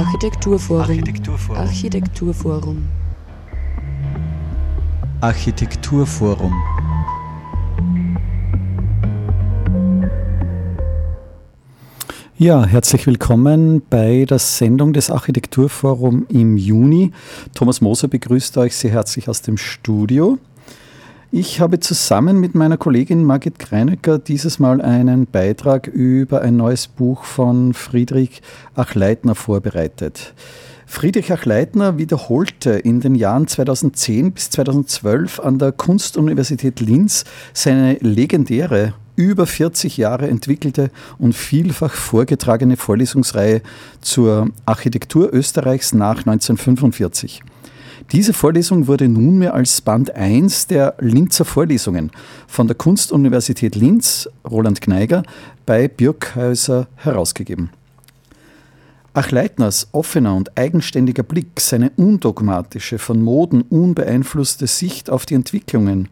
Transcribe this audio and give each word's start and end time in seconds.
Architekturforum. 0.00 0.80
Architekturforum. 0.80 1.60
Architekturforum. 1.60 2.88
Architekturforum. 5.20 6.54
Ja, 12.38 12.64
herzlich 12.64 13.06
willkommen 13.06 13.82
bei 13.90 14.24
der 14.24 14.38
Sendung 14.38 14.94
des 14.94 15.10
Architekturforum 15.10 16.24
im 16.30 16.56
Juni. 16.56 17.12
Thomas 17.54 17.82
Moser 17.82 18.08
begrüßt 18.08 18.56
euch 18.56 18.74
sehr 18.74 18.92
herzlich 18.92 19.28
aus 19.28 19.42
dem 19.42 19.58
Studio. 19.58 20.38
Ich 21.32 21.60
habe 21.60 21.78
zusammen 21.78 22.40
mit 22.40 22.56
meiner 22.56 22.76
Kollegin 22.76 23.22
Margit 23.22 23.60
Kreinecker 23.60 24.18
dieses 24.18 24.58
Mal 24.58 24.80
einen 24.80 25.26
Beitrag 25.26 25.86
über 25.86 26.42
ein 26.42 26.56
neues 26.56 26.88
Buch 26.88 27.22
von 27.22 27.72
Friedrich 27.72 28.42
Achleitner 28.74 29.36
vorbereitet. 29.36 30.34
Friedrich 30.86 31.32
Achleitner 31.32 31.98
wiederholte 31.98 32.70
in 32.70 33.00
den 33.00 33.14
Jahren 33.14 33.46
2010 33.46 34.32
bis 34.32 34.50
2012 34.50 35.38
an 35.38 35.60
der 35.60 35.70
Kunstuniversität 35.70 36.80
Linz 36.80 37.24
seine 37.52 37.92
legendäre 38.00 38.94
über 39.14 39.46
40 39.46 39.98
Jahre 39.98 40.26
entwickelte 40.26 40.90
und 41.18 41.36
vielfach 41.36 41.92
vorgetragene 41.92 42.76
Vorlesungsreihe 42.76 43.62
zur 44.00 44.48
Architektur 44.66 45.32
Österreichs 45.32 45.92
nach 45.92 46.26
1945. 46.26 47.40
Diese 48.12 48.32
Vorlesung 48.32 48.88
wurde 48.88 49.08
nunmehr 49.08 49.54
als 49.54 49.80
Band 49.80 50.16
1 50.16 50.66
der 50.66 50.96
Linzer 50.98 51.44
Vorlesungen 51.44 52.10
von 52.48 52.66
der 52.66 52.74
Kunstuniversität 52.74 53.76
Linz, 53.76 54.28
Roland 54.48 54.80
Kneiger, 54.80 55.22
bei 55.64 55.86
Birkhäuser 55.86 56.88
herausgegeben. 56.96 57.70
Achleitners 59.14 59.90
offener 59.92 60.34
und 60.34 60.58
eigenständiger 60.58 61.22
Blick, 61.22 61.60
seine 61.60 61.90
undogmatische, 61.90 62.98
von 62.98 63.22
Moden 63.22 63.62
unbeeinflusste 63.62 64.66
Sicht 64.66 65.08
auf 65.08 65.24
die 65.24 65.34
Entwicklungen 65.34 66.08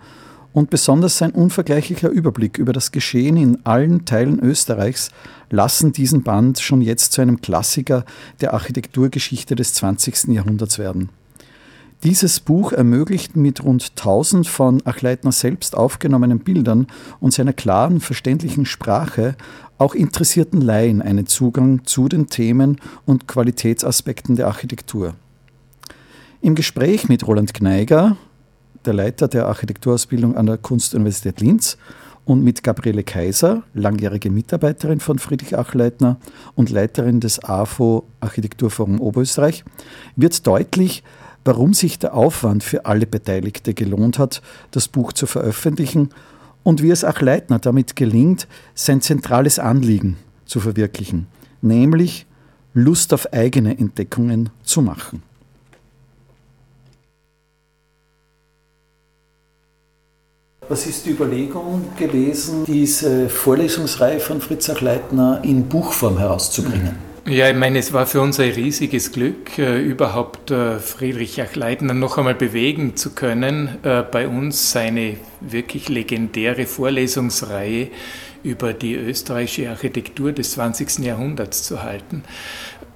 und 0.53 0.71
besonders 0.71 1.19
sein 1.19 1.33
unvergleichlicher 1.33 2.11
Überblick 2.11 2.59
über 2.59 2.73
das 2.73 2.93
Geschehen 2.93 3.37
in 3.37 3.59
allen 3.65 4.05
Teilen 4.05 4.39
Österreichs 4.39 5.11
lassen 5.51 5.93
diesen 5.93 6.23
Band 6.23 6.61
schon 6.61 6.81
jetzt 6.81 7.13
zu 7.13 7.23
einem 7.23 7.41
Klassiker 7.41 8.05
der 8.41 8.55
Architekturgeschichte 8.55 9.57
des 9.57 9.75
20. 9.75 10.29
Jahrhunderts 10.29 10.79
werden. 10.79 11.09
Dieses 12.05 12.39
Buch 12.39 12.71
ermöglicht 12.71 13.37
mit 13.37 13.65
rund 13.65 13.91
1000 13.97 14.47
von 14.47 14.81
Achleitner 14.85 15.33
selbst 15.33 15.77
aufgenommenen 15.77 16.39
Bildern 16.39 16.87
und 17.19 17.33
seiner 17.33 17.53
klaren, 17.53 18.01
verständlichen 18.01 18.67
Sprache 18.67 19.35
auch 19.79 19.97
interessierten 19.97 20.61
Laien 20.61 21.03
einen 21.03 21.27
Zugang 21.27 21.85
zu 21.87 22.09
den 22.09 22.29
Themen 22.29 22.81
und 23.05 23.27
Qualitätsaspekten 23.27 24.37
der 24.37 24.47
Architektur. 24.47 25.15
Im 26.41 26.55
Gespräch 26.55 27.09
mit 27.09 27.27
Roland 27.27 27.53
Kneiger, 27.53 28.17
der 28.85 28.95
Leiter 28.95 29.27
der 29.27 29.47
Architekturausbildung 29.47 30.37
an 30.37 30.47
der 30.47 30.57
Kunstuniversität 30.57 31.41
Linz, 31.41 31.79
und 32.29 32.45
mit 32.45 32.63
Gabriele 32.63 33.05
Kaiser, 33.05 33.63
langjährige 33.73 34.31
Mitarbeiterin 34.31 35.01
von 35.01 35.19
Friedrich 35.19 35.57
Achleitner 35.57 36.19
und 36.55 36.69
Leiterin 36.69 37.21
des 37.21 37.43
AFO 37.43 38.05
Architekturforum 38.21 39.01
Oberösterreich, 39.01 39.65
wird 40.15 40.47
deutlich, 40.47 41.03
warum 41.45 41.75
sich 41.75 41.99
der 41.99 42.15
Aufwand 42.15 42.63
für 42.63 42.87
alle 42.87 43.07
Beteiligte 43.07 43.75
gelohnt 43.75 44.19
hat, 44.19 44.43
das 44.71 44.89
Buch 44.89 45.13
zu 45.13 45.27
veröffentlichen 45.27 46.11
und 46.63 46.83
wie 46.83 46.91
es 46.91 47.05
auch 47.05 47.21
Leitner 47.21 47.59
damit 47.59 47.97
gelingt, 47.97 48.47
sein 48.75 49.01
zentrales 49.01 49.59
Anliegen 49.59 50.17
zu 50.45 50.61
verwirklichen, 50.61 51.27
nämlich 51.63 52.27
Lust 52.75 53.15
auf 53.15 53.33
eigene 53.33 53.79
Entdeckungen 53.79 54.51
zu 54.63 54.83
machen. 54.83 55.23
Was 60.69 60.87
ist 60.87 61.07
die 61.07 61.11
Überlegung 61.13 61.97
gewesen, 61.97 62.67
diese 62.67 63.31
Vorlesungsreihe 63.31 64.21
von 64.21 64.43
Fritz 64.43 64.69
Achleitner 64.69 65.41
in 65.43 65.67
Buchform 65.67 66.19
herauszubringen? 66.19 67.08
Ja, 67.29 67.51
ich 67.51 67.57
meine, 67.57 67.79
es 67.79 67.93
war 67.93 68.07
für 68.07 68.23
uns 68.23 68.41
ein 68.41 68.53
riesiges 68.53 69.13
Glück, 69.13 69.59
äh, 69.59 69.83
überhaupt 69.83 70.51
äh, 70.51 70.79
Friedrich 70.79 71.43
Achleitner 71.43 71.93
noch 71.93 72.17
einmal 72.17 72.35
bewegen 72.35 72.97
zu 72.97 73.11
können, 73.11 73.77
äh, 73.83 74.03
bei 74.03 74.27
uns 74.27 74.73
seine 74.73 75.19
wirklich 75.43 75.91
legendäre 75.91 76.65
Vorlesungsreihe 76.65 77.89
über 78.43 78.73
die 78.73 78.95
österreichische 78.95 79.69
Architektur 79.69 80.33
des 80.33 80.53
20. 80.53 81.01
Jahrhunderts 81.01 81.65
zu 81.65 81.83
halten. 81.83 82.23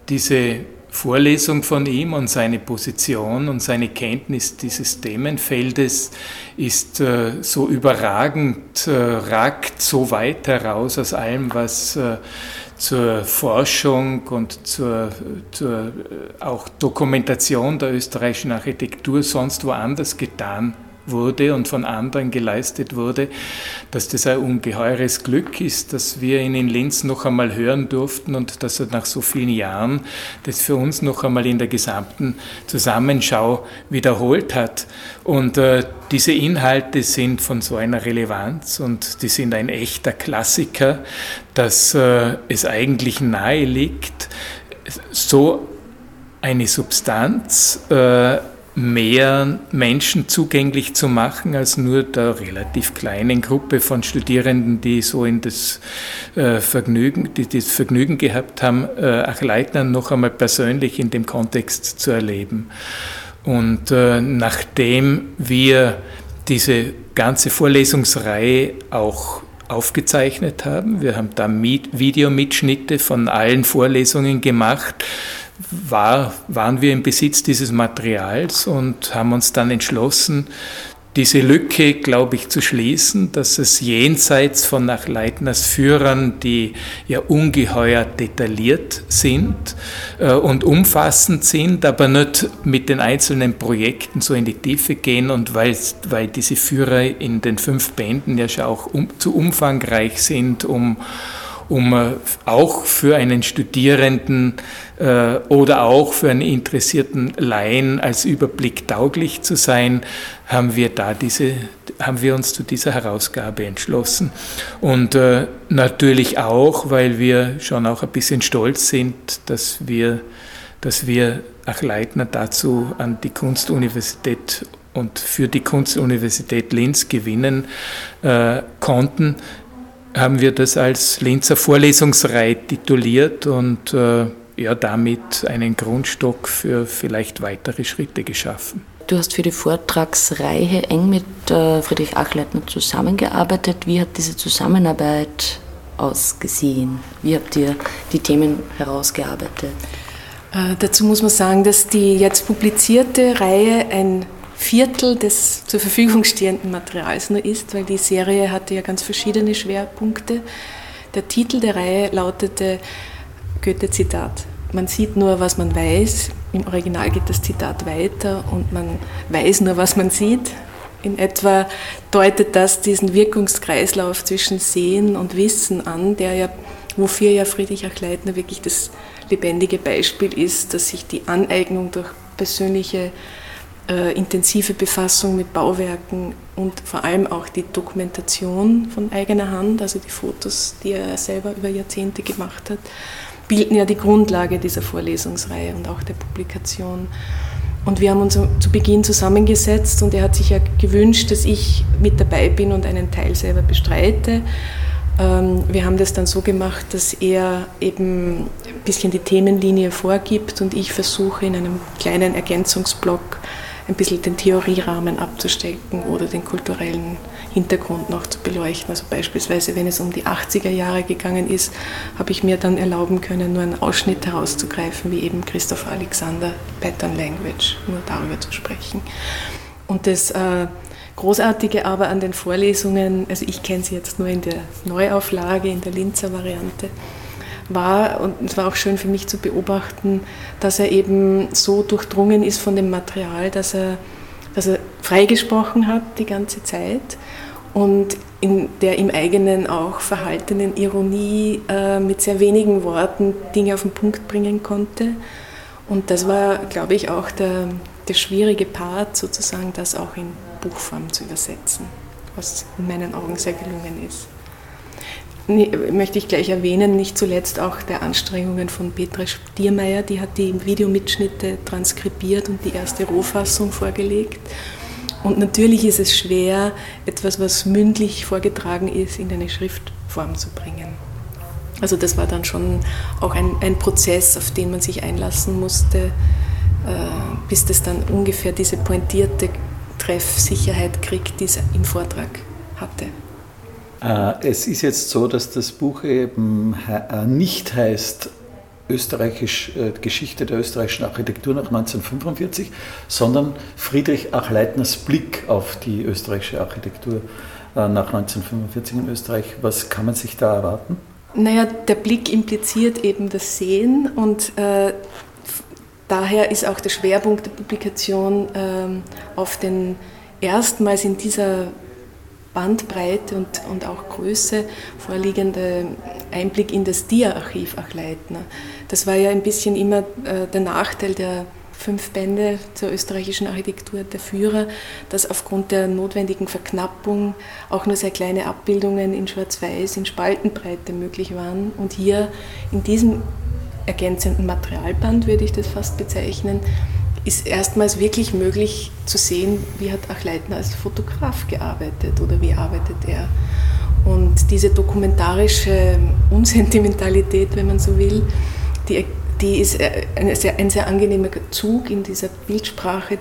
Diese 0.09 0.61
Vorlesung 0.93 1.63
von 1.63 1.87
ihm 1.87 2.13
und 2.13 2.29
seine 2.29 2.59
Position 2.59 3.49
und 3.49 3.61
seine 3.61 3.89
Kenntnis 3.89 4.59
dieses 4.59 5.01
Themenfeldes 5.01 6.11
ist 6.59 7.01
äh, 7.01 7.43
so 7.43 7.67
überragend, 7.67 8.87
äh, 8.87 8.93
ragt 8.93 9.81
so 9.81 10.11
weit 10.11 10.47
heraus 10.47 10.99
aus 10.99 11.15
allem, 11.15 11.53
was 11.55 11.97
äh, 11.97 12.19
zur 12.77 13.25
Forschung 13.25 14.29
und 14.29 14.67
zur, 14.67 15.09
zur 15.51 15.89
äh, 15.89 16.43
auch 16.45 16.69
Dokumentation 16.69 17.79
der 17.79 17.95
österreichischen 17.95 18.53
Architektur 18.53 19.23
sonst 19.23 19.65
woanders 19.65 20.19
getan 20.19 20.75
wurde 21.07 21.55
und 21.55 21.69
von 21.69 21.85
anderen 21.85 22.31
geleistet 22.31 22.95
wurde, 22.95 23.29
dass 23.91 24.09
das 24.09 24.27
ein 24.27 24.39
ungeheures 24.39 25.25
Glück 25.25 25.61
ist, 25.61 25.93
dass 25.93 26.21
wir 26.21 26.41
ihn 26.41 26.55
in 26.55 26.69
Linz 26.69 27.05
noch 27.05 27.25
einmal 27.25 27.55
hören 27.55 27.89
durften 27.89 28.35
und 28.35 28.63
dass 28.63 28.81
er 28.81 28.87
nach 28.87 29.05
so 29.05 29.21
vielen 29.21 29.49
Jahren 29.49 30.03
das 30.45 30.63
für 30.63 30.77
uns 30.77 31.03
noch 31.03 31.25
einmal 31.25 31.47
in 31.47 31.59
der 31.59 31.69
gesamten 31.69 32.37
Zusammenschau 32.67 33.67
wiederholt 33.91 34.55
hat. 34.55 34.87
Und 35.25 35.59
äh, 35.59 35.85
diese 36.11 36.33
Inhalte 36.33 37.03
sind 37.03 37.41
von 37.41 37.61
so 37.63 37.77
einer 37.77 38.05
Relevanz 38.05 38.81
und 38.81 39.23
die 39.23 39.29
sind 39.29 39.55
ein 39.55 39.69
echter 39.69 40.13
Klassiker, 40.13 41.01
dass 41.55 41.95
äh, 41.95 42.37
es 42.49 42.65
eigentlich 42.65 43.21
nahe 43.21 43.65
liegt, 43.65 44.29
so 45.11 45.69
eine 46.41 46.67
Substanz 46.67 47.81
äh, 47.89 48.39
mehr 48.75 49.59
Menschen 49.71 50.29
zugänglich 50.29 50.95
zu 50.95 51.09
machen 51.09 51.55
als 51.55 51.77
nur 51.77 52.03
der 52.03 52.41
relativ 52.41 52.95
kleinen 52.95 53.43
Gruppe 53.43 53.81
von 53.81 54.03
Studierenden, 54.03 54.81
die 54.81 55.03
so 55.03 55.25
in 55.25 55.41
das 55.41 55.81
äh, 56.37 56.61
Vergnügen, 56.61 57.35
die 57.35 57.47
das 57.47 57.71
Vergnügen 57.71 58.17
gehabt 58.19 58.63
haben, 58.63 58.89
äh, 58.97 59.07
Achleitner 59.07 59.85
noch 59.85 60.11
einmal 60.11 60.31
persönlich 60.31 60.99
in 60.99 61.11
dem 61.11 61.27
Kontext 61.27 62.01
zu 62.01 62.13
erleben. 62.13 62.71
Und 63.45 63.91
äh, 63.91 64.21
nachdem 64.21 65.33
wir 65.37 65.99
diese 66.49 66.95
ganze 67.15 67.51
Vorlesungsreihe 67.51 68.75
auch 68.91 69.43
aufgezeichnet 69.69 70.65
haben, 70.65 71.01
wir 71.01 71.17
haben 71.17 71.31
da 71.35 71.49
Videomitschnitte 71.49 72.99
von 72.99 73.29
allen 73.29 73.65
Vorlesungen 73.65 74.41
gemacht, 74.41 74.97
war, 75.71 76.35
waren 76.49 76.81
wir 76.81 76.93
im 76.93 77.03
Besitz 77.03 77.43
dieses 77.43 77.73
Materials 77.73 78.67
und 78.67 79.15
haben 79.15 79.33
uns 79.33 79.53
dann 79.53 79.71
entschlossen, 79.71 80.47
diese 81.15 81.41
Lücke, 81.41 81.95
glaube 81.95 82.37
ich, 82.37 82.49
zu 82.49 82.63
schließen, 82.63 83.33
dass 83.33 83.59
es 83.59 83.81
jenseits 83.81 84.65
von 84.65 84.87
nach 84.87 85.09
Leitners 85.09 85.67
Führern, 85.67 86.41
die 86.41 86.73
ja 87.07 87.19
ungeheuer 87.21 88.05
detailliert 88.05 89.03
sind 89.09 89.77
äh, 90.19 90.33
und 90.33 90.65
umfassend 90.65 91.45
sind, 91.45 91.85
aber 91.85 92.09
nicht 92.09 92.49
mit 92.65 92.89
den 92.89 93.01
einzelnen 93.01 93.59
Projekten 93.59 94.23
so 94.23 94.33
in 94.33 94.47
die 94.47 94.55
Tiefe 94.55 94.95
gehen 94.95 95.31
und 95.31 95.55
weil, 95.55 95.77
weil 96.09 96.29
diese 96.29 96.57
Führer 96.57 97.21
in 97.21 97.43
den 97.43 97.59
fünf 97.59 97.93
Bänden 97.93 98.39
ja 98.39 98.49
schon 98.49 98.65
auch 98.65 98.87
um, 98.87 99.09
zu 99.19 99.35
umfangreich 99.35 100.23
sind, 100.23 100.65
um 100.65 100.97
um 101.69 101.93
äh, 101.93 102.13
auch 102.45 102.85
für 102.85 103.17
einen 103.17 103.43
Studierenden 103.43 104.55
äh, 104.99 105.37
oder 105.49 105.83
auch 105.83 106.13
für 106.13 106.31
einen 106.31 106.43
interessierten 106.43 107.33
Laien 107.37 108.01
als 108.01 108.25
Überblick 108.25 108.87
tauglich 108.89 109.43
zu 109.43 109.57
sein, 109.57 110.03
haben 110.47 110.77
wir 110.77 110.91
da 110.91 111.15
diese, 111.15 111.55
haben 112.01 112.21
wir 112.21 112.35
uns 112.35 112.53
zu 112.53 112.63
dieser 112.63 112.93
Herausgabe 112.93 113.65
entschlossen. 113.65 114.33
Und 114.81 115.15
äh, 115.15 115.47
natürlich 115.69 116.39
auch, 116.39 116.91
weil 116.91 117.19
wir 117.19 117.61
schon 117.61 117.87
auch 117.87 118.03
ein 118.03 118.11
bisschen 118.11 118.43
stolz 118.43 118.89
sind, 118.89 119.15
dass 119.47 119.79
wir, 119.87 120.21
dass 120.81 121.07
wir 121.07 121.41
Achleitner 121.67 122.27
dazu 122.27 122.93
an 122.99 123.19
die 123.23 123.31
Kunstuniversität 123.31 124.67
und 124.95 125.19
für 125.19 125.49
die 125.49 125.61
Kunstuniversität 125.61 126.73
Linz 126.73 127.09
gewinnen 127.09 127.67
äh, 128.23 128.63
konnten, 128.81 129.37
haben 130.15 130.41
wir 130.41 130.53
das 130.53 130.77
als 130.77 131.21
Linzer 131.21 131.57
Vorlesungsreihe 131.57 132.67
tituliert 132.67 133.47
und 133.47 133.95
äh, 133.95 134.27
ja, 134.57 134.75
damit 134.75 135.47
einen 135.47 135.77
Grundstock 135.77 136.49
für 136.49 136.87
vielleicht 136.87 137.41
weitere 137.41 137.85
Schritte 137.85 138.23
geschaffen. 138.23 138.85
Du 139.07 139.19
hast 139.19 139.35
für 139.35 139.43
die 139.43 139.51
Vortragsreihe 139.51 140.85
eng 140.85 141.09
mit 141.09 141.25
äh, 141.51 141.83
Friedrich 141.83 142.17
Achleitner 142.17 142.67
zusammengearbeitet. 142.67 143.87
Wie 143.87 144.01
hat 144.01 144.09
diese 144.17 144.37
Zusammenarbeit 144.37 145.59
ausgesehen? 145.97 147.01
Wie 147.23 147.35
habt 147.35 147.57
ihr 147.57 147.77
die 148.13 148.21
Themen 148.21 148.61
herausgearbeitet? 148.79 149.73
Äh, 150.53 150.77
dazu 150.79 151.05
muss 151.05 151.23
man 151.23 151.31
sagen, 151.31 151.65
dass 151.65 151.89
die 151.89 152.17
jetzt 152.17 152.47
publizierte 152.47 153.41
Reihe 153.41 153.87
ein 153.91 154.27
Viertel 154.63 155.17
des 155.17 155.67
zur 155.67 155.81
Verfügung 155.81 156.23
stehenden 156.23 156.71
Materials 156.71 157.31
nur 157.31 157.45
ist, 157.45 157.75
weil 157.75 157.83
die 157.83 157.99
Serie 157.99 158.51
hatte 158.53 158.75
ja 158.75 158.81
ganz 158.81 159.03
verschiedene 159.03 159.55
Schwerpunkte. 159.55 160.41
Der 161.15 161.27
Titel 161.27 161.59
der 161.59 161.75
Reihe 161.75 162.11
lautete 162.13 162.79
Goethe-Zitat. 163.61 164.45
Man 164.73 164.87
sieht 164.87 165.17
nur, 165.17 165.41
was 165.41 165.59
man 165.59 165.75
weiß. 165.75 166.31
Im 166.53 166.67
Original 166.67 167.11
geht 167.11 167.29
das 167.29 167.43
Zitat 167.43 167.85
weiter 167.87 168.45
und 168.53 168.73
man 168.73 168.99
weiß 169.31 169.63
nur, 169.63 169.77
was 169.77 169.97
man 169.97 170.11
sieht. 170.11 170.53
In 171.03 171.19
etwa 171.19 171.69
deutet 172.13 172.55
das 172.55 172.81
diesen 172.81 173.15
Wirkungskreislauf 173.15 174.25
zwischen 174.25 174.61
Sehen 174.61 175.17
und 175.17 175.37
Wissen 175.37 175.87
an, 175.87 176.17
der 176.17 176.35
ja, 176.35 176.49
wofür 176.97 177.31
ja 177.31 177.45
Friedrich 177.45 177.85
Achleitner 177.85 178.37
wirklich 178.37 178.61
das 178.61 178.91
lebendige 179.29 179.79
Beispiel 179.79 180.33
ist, 180.39 180.73
dass 180.73 180.91
sich 180.91 181.05
die 181.05 181.23
Aneignung 181.27 181.91
durch 181.91 182.09
persönliche 182.37 183.11
äh, 183.93 184.13
intensive 184.13 184.75
Befassung 184.75 185.37
mit 185.37 185.53
Bauwerken 185.53 186.35
und 186.57 186.81
vor 186.85 187.05
allem 187.05 187.27
auch 187.27 187.49
die 187.49 187.65
Dokumentation 187.73 188.87
von 188.87 189.13
eigener 189.13 189.51
Hand, 189.51 189.83
also 189.83 189.99
die 189.99 190.11
Fotos, 190.11 190.77
die 190.83 190.93
er 190.93 191.17
selber 191.17 191.53
über 191.57 191.69
Jahrzehnte 191.69 192.23
gemacht 192.23 192.71
hat, 192.71 192.79
bilden 193.49 193.77
ja 193.77 193.85
die 193.85 193.97
Grundlage 193.97 194.59
dieser 194.59 194.83
Vorlesungsreihe 194.83 195.75
und 195.75 195.89
auch 195.89 196.03
der 196.03 196.15
Publikation. 196.15 197.09
Und 197.85 198.01
wir 198.01 198.11
haben 198.11 198.21
uns 198.23 198.35
zu 198.35 198.71
Beginn 198.71 199.03
zusammengesetzt 199.03 200.03
und 200.03 200.15
er 200.15 200.23
hat 200.23 200.37
sich 200.37 200.51
ja 200.51 200.59
gewünscht, 200.81 201.31
dass 201.31 201.45
ich 201.45 201.85
mit 202.01 202.21
dabei 202.21 202.49
bin 202.49 202.73
und 202.73 202.87
einen 202.87 203.11
Teil 203.11 203.35
selber 203.35 203.63
bestreite. 203.63 204.43
Ähm, 205.19 205.65
wir 205.69 205.85
haben 205.85 205.97
das 205.97 206.13
dann 206.13 206.27
so 206.27 206.41
gemacht, 206.41 206.87
dass 206.93 207.13
er 207.15 207.67
eben 207.81 208.45
ein 208.67 208.83
bisschen 208.85 209.11
die 209.11 209.19
Themenlinie 209.19 209.91
vorgibt 209.91 210.61
und 210.61 210.75
ich 210.75 210.93
versuche 210.93 211.45
in 211.45 211.57
einem 211.57 211.81
kleinen 211.99 212.35
Ergänzungsblock 212.35 213.39
ein 213.89 213.95
bisschen 213.95 214.23
den 214.23 214.37
Theorierahmen 214.37 215.19
abzustecken 215.19 216.03
oder 216.05 216.27
den 216.27 216.45
kulturellen 216.45 217.17
Hintergrund 217.53 218.11
noch 218.11 218.27
zu 218.27 218.39
beleuchten. 218.39 218.91
Also 218.91 219.05
beispielsweise, 219.11 219.75
wenn 219.77 219.87
es 219.87 220.01
um 220.01 220.13
die 220.13 220.25
80er 220.25 220.71
Jahre 220.71 221.03
gegangen 221.03 221.49
ist, 221.49 221.73
habe 222.19 222.31
ich 222.31 222.43
mir 222.45 222.57
dann 222.57 222.79
erlauben 222.79 223.21
können, 223.21 223.53
nur 223.53 223.63
einen 223.63 223.83
Ausschnitt 223.83 224.27
herauszugreifen, 224.27 225.11
wie 225.11 225.21
eben 225.21 225.45
Christoph 225.45 225.87
Alexander 225.87 226.55
Pattern 226.81 227.17
Language, 227.17 227.77
nur 227.87 228.01
darüber 228.07 228.39
zu 228.41 228.53
sprechen. 228.53 229.03
Und 229.87 230.07
das 230.07 230.31
äh, 230.31 230.67
Großartige 231.17 231.85
aber 231.85 232.09
an 232.09 232.21
den 232.21 232.33
Vorlesungen, 232.33 233.27
also 233.29 233.45
ich 233.47 233.63
kenne 233.63 233.85
sie 233.85 233.95
jetzt 233.95 234.19
nur 234.19 234.29
in 234.29 234.41
der 234.41 234.61
Neuauflage, 234.85 235.69
in 235.69 235.81
der 235.83 235.93
Linzer 235.93 236.33
Variante, 236.33 236.89
war, 237.69 238.21
und 238.21 238.35
es 238.43 238.57
war 238.57 238.69
auch 238.69 238.77
schön 238.77 238.99
für 238.99 239.09
mich 239.09 239.27
zu 239.27 239.39
beobachten, 239.39 240.21
dass 240.61 240.79
er 240.79 240.91
eben 240.91 241.49
so 241.53 241.83
durchdrungen 241.83 242.43
ist 242.43 242.61
von 242.61 242.77
dem 242.77 242.91
Material, 242.91 243.51
dass 243.51 243.75
er, 243.75 243.99
dass 244.55 244.67
er 244.67 244.79
freigesprochen 245.01 245.87
hat 245.87 246.03
die 246.19 246.27
ganze 246.27 246.63
Zeit. 246.63 247.19
Und 247.75 248.17
in 248.41 248.69
der 248.81 248.99
im 248.99 249.09
eigenen 249.11 249.69
auch 249.69 250.01
verhaltenen 250.01 250.77
Ironie 250.77 251.63
äh, 251.69 252.01
mit 252.01 252.21
sehr 252.21 252.41
wenigen 252.41 252.83
Worten 252.83 253.35
Dinge 253.55 253.75
auf 253.75 253.83
den 253.83 253.93
Punkt 253.93 254.27
bringen 254.27 254.63
konnte. 254.63 255.15
Und 255.89 256.11
das 256.11 256.27
war, 256.27 256.59
glaube 256.67 256.95
ich, 256.95 257.09
auch 257.09 257.31
der, 257.31 257.69
der 258.09 258.15
schwierige 258.15 258.67
Part, 258.67 259.17
sozusagen 259.17 259.73
das 259.75 259.95
auch 259.95 260.17
in 260.17 260.33
Buchform 260.61 261.13
zu 261.13 261.25
übersetzen, 261.25 261.87
was 262.35 262.67
in 262.79 262.89
meinen 262.89 263.15
Augen 263.15 263.37
sehr 263.37 263.53
gelungen 263.53 264.07
ist 264.07 264.27
möchte 265.49 266.19
ich 266.19 266.29
gleich 266.29 266.49
erwähnen, 266.49 266.97
nicht 266.97 267.19
zuletzt 267.19 267.59
auch 267.59 267.83
der 267.83 268.03
Anstrengungen 268.03 268.69
von 268.69 268.93
Petra 268.93 269.27
Stiermeier, 269.27 270.03
die 270.03 270.21
hat 270.21 270.39
die 270.39 270.65
Videomitschnitte 270.65 271.59
transkribiert 271.65 272.49
und 272.49 272.65
die 272.65 272.73
erste 272.75 273.05
Rohfassung 273.05 273.73
vorgelegt. 273.73 274.41
Und 275.25 275.39
natürlich 275.39 275.85
ist 275.85 276.01
es 276.01 276.17
schwer, 276.17 276.73
etwas, 277.07 277.39
was 277.39 277.67
mündlich 277.67 278.25
vorgetragen 278.25 278.89
ist, 278.89 279.19
in 279.19 279.31
eine 279.33 279.49
Schriftform 279.49 280.37
zu 280.37 280.49
bringen. 280.51 280.89
Also 281.81 281.97
das 281.97 282.17
war 282.17 282.27
dann 282.27 282.45
schon 282.45 282.81
auch 283.21 283.35
ein, 283.35 283.57
ein 283.61 283.79
Prozess, 283.79 284.37
auf 284.37 284.53
den 284.53 284.71
man 284.71 284.81
sich 284.81 285.03
einlassen 285.03 285.59
musste, 285.59 286.13
äh, 286.87 286.91
bis 287.49 287.65
das 287.65 287.83
dann 287.83 288.05
ungefähr 288.05 288.53
diese 288.53 288.77
pointierte 288.77 289.49
Treffsicherheit 289.99 291.03
kriegt, 291.03 291.41
die 291.41 291.45
es 291.45 291.59
im 291.75 291.85
Vortrag 291.85 292.29
hatte. 292.77 293.07
Äh, 294.03 294.49
es 294.49 294.67
ist 294.67 294.83
jetzt 294.83 295.11
so, 295.11 295.29
dass 295.29 295.51
das 295.51 295.73
Buch 295.73 296.05
eben 296.05 296.77
äh, 296.89 297.25
nicht 297.27 297.75
heißt 297.75 298.31
Österreichisch, 298.89 299.73
äh, 299.77 299.93
Geschichte 300.01 300.45
der 300.45 300.59
österreichischen 300.59 301.05
Architektur 301.05 301.55
nach 301.55 301.67
1945, 301.67 302.71
sondern 303.09 303.55
Friedrich 303.77 304.35
Achleitners 304.35 304.97
Blick 304.97 305.45
auf 305.49 305.77
die 305.77 306.03
österreichische 306.03 306.61
Architektur 306.61 307.23
nach 307.75 308.13
1945 308.13 308.99
in 308.99 309.09
Österreich. 309.09 309.45
Was 309.63 309.89
kann 309.89 310.05
man 310.05 310.15
sich 310.15 310.37
da 310.37 310.57
erwarten? 310.57 310.99
Naja, 311.35 311.65
der 311.65 311.95
Blick 311.95 312.31
impliziert 312.31 313.03
eben 313.03 313.31
das 313.31 313.57
Sehen 313.57 314.11
und 314.15 314.53
äh, 314.59 314.93
daher 316.07 316.51
ist 316.51 316.67
auch 316.67 316.81
der 316.81 316.91
Schwerpunkt 316.91 317.47
der 317.47 317.53
Publikation 317.53 318.55
äh, 318.55 319.01
auf 319.37 319.57
den 319.57 319.97
erstmals 320.43 321.05
in 321.05 321.17
dieser 321.17 321.69
Bandbreite 322.55 323.37
und, 323.37 323.49
und 323.71 323.87
auch 323.87 324.09
Größe 324.09 324.65
vorliegende 324.99 325.87
Einblick 326.31 326.73
in 326.73 326.85
das 326.85 327.07
Dia-Archiv 327.07 327.79
Achleitner. 327.79 328.41
Das 328.89 329.07
war 329.07 329.15
ja 329.15 329.31
ein 329.31 329.43
bisschen 329.43 329.77
immer 329.77 330.05
äh, 330.25 330.47
der 330.53 330.61
Nachteil 330.61 331.15
der 331.15 331.47
fünf 331.73 332.11
Bände 332.11 332.59
zur 332.75 332.93
österreichischen 332.93 333.47
Architektur 333.47 334.05
der 334.05 334.21
Führer, 334.21 334.69
dass 335.09 335.29
aufgrund 335.29 335.73
der 335.73 335.89
notwendigen 335.89 336.47
Verknappung 336.47 337.35
auch 337.71 337.87
nur 337.87 337.97
sehr 337.97 338.11
kleine 338.11 338.47
Abbildungen 338.47 339.13
in 339.13 339.27
Schwarz-Weiß, 339.27 339.97
in 339.97 340.07
Spaltenbreite 340.07 340.93
möglich 340.93 341.35
waren. 341.35 341.73
Und 341.77 341.93
hier 341.93 342.29
in 342.71 342.85
diesem 342.85 343.23
ergänzenden 343.87 344.47
Materialband, 344.47 345.27
würde 345.27 345.45
ich 345.45 345.53
das 345.53 345.67
fast 345.67 345.99
bezeichnen, 345.99 346.61
ist 347.25 347.47
erstmals 347.47 347.99
wirklich 347.99 348.35
möglich 348.35 348.91
zu 349.07 349.17
sehen, 349.17 349.65
wie 349.79 349.93
hat 349.93 350.11
Achleitner 350.11 350.57
als 350.57 350.75
Fotograf 350.75 351.47
gearbeitet 351.47 352.21
oder 352.21 352.41
wie 352.41 352.53
arbeitet 352.53 352.97
er. 353.07 353.29
Und 354.05 354.51
diese 354.51 354.71
dokumentarische 354.71 355.99
Unsentimentalität, 356.31 357.55
wenn 357.55 357.69
man 357.69 357.79
so 357.79 357.97
will, 357.97 358.23
die, 358.89 359.05
die 359.41 359.61
ist 359.61 359.79
ein 360.17 360.35
sehr, 360.35 360.59
ein 360.59 360.71
sehr 360.71 360.89
angenehmer 360.89 361.29
Zug 361.51 361.91
in 361.91 362.03
dieser 362.03 362.29
Bildsprache 362.47 363.19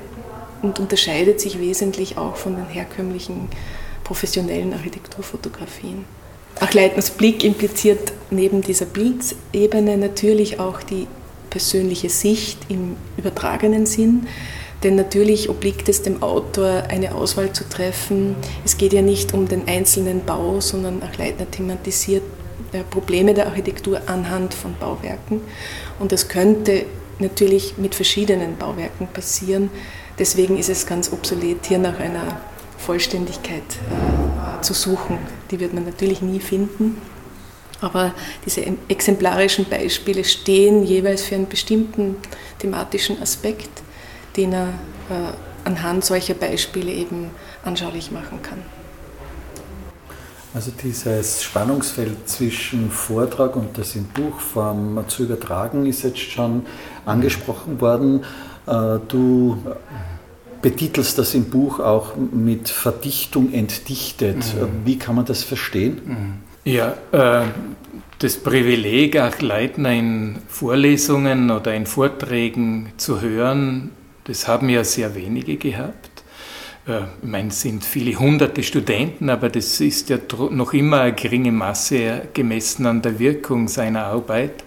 und 0.63 0.79
unterscheidet 0.79 1.39
sich 1.39 1.59
wesentlich 1.59 2.17
auch 2.17 2.35
von 2.35 2.55
den 2.55 2.67
herkömmlichen 2.67 3.49
professionellen 4.03 4.73
Architekturfotografien. 4.73 6.05
Achleitners 6.59 7.11
Blick 7.11 7.43
impliziert 7.43 8.13
neben 8.29 8.61
dieser 8.61 8.85
Bildebene 8.85 9.97
natürlich 9.97 10.59
auch 10.59 10.81
die 10.81 11.07
persönliche 11.51 12.09
Sicht 12.09 12.57
im 12.69 12.95
übertragenen 13.17 13.85
Sinn. 13.85 14.27
Denn 14.83 14.95
natürlich 14.95 15.47
obliegt 15.47 15.87
es 15.89 16.01
dem 16.01 16.23
Autor, 16.23 16.85
eine 16.89 17.13
Auswahl 17.13 17.53
zu 17.53 17.69
treffen. 17.69 18.35
Es 18.65 18.77
geht 18.77 18.93
ja 18.93 19.03
nicht 19.03 19.35
um 19.35 19.47
den 19.47 19.67
einzelnen 19.67 20.25
Bau, 20.25 20.59
sondern 20.59 21.03
auch 21.03 21.17
Leitner 21.19 21.49
thematisiert 21.51 22.23
Probleme 22.89 23.33
der 23.33 23.47
Architektur 23.47 24.01
anhand 24.07 24.53
von 24.53 24.75
Bauwerken. 24.79 25.41
Und 25.99 26.11
das 26.11 26.29
könnte 26.29 26.85
natürlich 27.19 27.77
mit 27.77 27.95
verschiedenen 27.95 28.57
Bauwerken 28.57 29.07
passieren. 29.07 29.69
Deswegen 30.17 30.57
ist 30.57 30.69
es 30.69 30.85
ganz 30.85 31.11
obsolet, 31.11 31.65
hier 31.65 31.77
nach 31.77 31.99
einer 31.99 32.41
Vollständigkeit 32.77 33.61
äh, 33.61 34.61
zu 34.61 34.73
suchen. 34.73 35.17
Die 35.51 35.59
wird 35.59 35.73
man 35.73 35.85
natürlich 35.85 36.21
nie 36.21 36.39
finden. 36.39 36.97
Aber 37.81 38.13
diese 38.45 38.63
exemplarischen 38.87 39.65
Beispiele 39.65 40.23
stehen 40.23 40.83
jeweils 40.83 41.23
für 41.23 41.35
einen 41.35 41.49
bestimmten 41.49 42.15
thematischen 42.59 43.21
Aspekt, 43.21 43.81
den 44.37 44.53
er 44.53 44.67
äh, 45.09 45.65
anhand 45.65 46.05
solcher 46.05 46.35
Beispiele 46.35 46.91
eben 46.91 47.31
anschaulich 47.65 48.11
machen 48.11 48.41
kann. 48.41 48.59
Also 50.53 50.71
dieses 50.83 51.43
Spannungsfeld 51.43 52.27
zwischen 52.27 52.91
Vortrag 52.91 53.55
und 53.55 53.77
das 53.77 53.95
in 53.95 54.03
Buchform 54.05 55.03
zu 55.07 55.23
übertragen 55.23 55.85
ist 55.85 56.03
jetzt 56.03 56.19
schon 56.19 56.65
angesprochen 57.05 57.79
worden. 57.79 58.25
Äh, 58.67 58.99
du 59.07 59.57
betitelst 60.61 61.17
das 61.17 61.33
im 61.33 61.45
Buch 61.45 61.79
auch 61.79 62.15
mit 62.15 62.69
Verdichtung 62.69 63.51
entdichtet. 63.53 64.37
Mhm. 64.37 64.85
Wie 64.85 64.99
kann 64.99 65.15
man 65.15 65.25
das 65.25 65.43
verstehen? 65.43 66.43
Ja, 66.63 66.95
äh, 67.11 67.47
das 68.19 68.37
Privileg, 68.37 69.17
auch 69.17 69.41
Leitner 69.41 69.93
in 69.93 70.37
Vorlesungen 70.47 71.49
oder 71.49 71.73
in 71.73 71.87
Vorträgen 71.87 72.93
zu 72.97 73.19
hören, 73.19 73.89
das 74.25 74.47
haben 74.47 74.69
ja 74.69 74.83
sehr 74.83 75.15
wenige 75.15 75.57
gehabt. 75.57 76.23
Äh, 76.87 76.99
ich 77.23 77.27
meine, 77.27 77.47
es 77.47 77.61
sind 77.61 77.83
viele 77.83 78.19
hunderte 78.19 78.61
Studenten, 78.61 79.31
aber 79.31 79.49
das 79.49 79.81
ist 79.81 80.09
ja 80.09 80.19
noch 80.51 80.73
immer 80.73 81.01
eine 81.01 81.13
geringe 81.13 81.51
Masse 81.51 82.27
gemessen 82.31 82.85
an 82.85 83.01
der 83.01 83.17
Wirkung 83.17 83.67
seiner 83.67 84.05
Arbeit. 84.05 84.63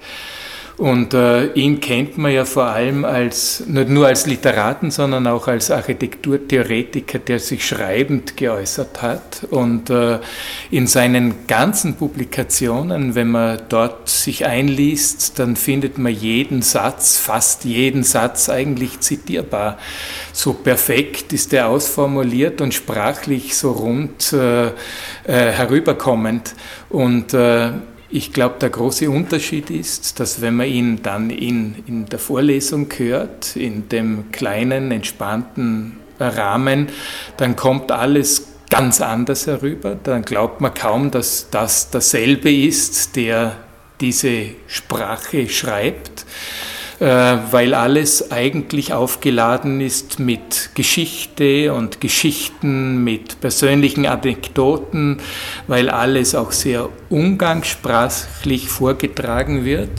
Und 0.76 1.14
äh, 1.14 1.52
ihn 1.52 1.78
kennt 1.78 2.18
man 2.18 2.32
ja 2.32 2.44
vor 2.44 2.64
allem 2.64 3.04
als, 3.04 3.62
nicht 3.66 3.88
nur 3.88 4.08
als 4.08 4.26
Literaten, 4.26 4.90
sondern 4.90 5.28
auch 5.28 5.46
als 5.46 5.70
Architekturtheoretiker, 5.70 7.20
der 7.20 7.38
sich 7.38 7.64
schreibend 7.64 8.36
geäußert 8.36 9.00
hat. 9.00 9.46
Und 9.50 9.88
äh, 9.90 10.18
in 10.72 10.88
seinen 10.88 11.46
ganzen 11.46 11.94
Publikationen, 11.94 13.14
wenn 13.14 13.30
man 13.30 13.62
dort 13.68 14.08
sich 14.08 14.46
einliest, 14.46 15.38
dann 15.38 15.54
findet 15.54 15.98
man 15.98 16.12
jeden 16.12 16.60
Satz, 16.60 17.18
fast 17.18 17.64
jeden 17.64 18.02
Satz 18.02 18.48
eigentlich 18.48 18.98
zitierbar. 18.98 19.78
So 20.32 20.54
perfekt 20.54 21.32
ist 21.32 21.52
er 21.52 21.68
ausformuliert 21.68 22.60
und 22.60 22.74
sprachlich 22.74 23.56
so 23.56 23.70
rund 23.70 24.32
äh, 24.32 24.66
äh 24.66 24.72
herüberkommend. 25.24 26.54
Und 26.90 27.32
äh, 27.32 27.70
ich 28.14 28.32
glaube, 28.32 28.54
der 28.60 28.70
große 28.70 29.10
Unterschied 29.10 29.70
ist, 29.70 30.20
dass 30.20 30.40
wenn 30.40 30.54
man 30.54 30.68
ihn 30.68 31.02
dann 31.02 31.30
in, 31.30 31.74
in 31.88 32.06
der 32.06 32.20
Vorlesung 32.20 32.88
hört, 32.96 33.56
in 33.56 33.88
dem 33.88 34.30
kleinen, 34.30 34.92
entspannten 34.92 35.96
Rahmen, 36.20 36.90
dann 37.38 37.56
kommt 37.56 37.90
alles 37.90 38.46
ganz 38.70 39.00
anders 39.00 39.48
herüber. 39.48 39.96
Dann 40.00 40.22
glaubt 40.22 40.60
man 40.60 40.72
kaum, 40.74 41.10
dass 41.10 41.50
das 41.50 41.90
derselbe 41.90 42.54
ist, 42.54 43.16
der 43.16 43.56
diese 44.00 44.50
Sprache 44.68 45.48
schreibt. 45.48 46.24
Äh, 47.00 47.06
weil 47.50 47.74
alles 47.74 48.30
eigentlich 48.30 48.92
aufgeladen 48.92 49.80
ist 49.80 50.20
mit 50.20 50.70
Geschichte 50.74 51.74
und 51.74 52.00
Geschichten, 52.00 53.02
mit 53.02 53.40
persönlichen 53.40 54.06
Anekdoten, 54.06 55.18
weil 55.66 55.90
alles 55.90 56.36
auch 56.36 56.52
sehr 56.52 56.88
umgangssprachlich 57.10 58.68
vorgetragen 58.68 59.64
wird. 59.64 59.90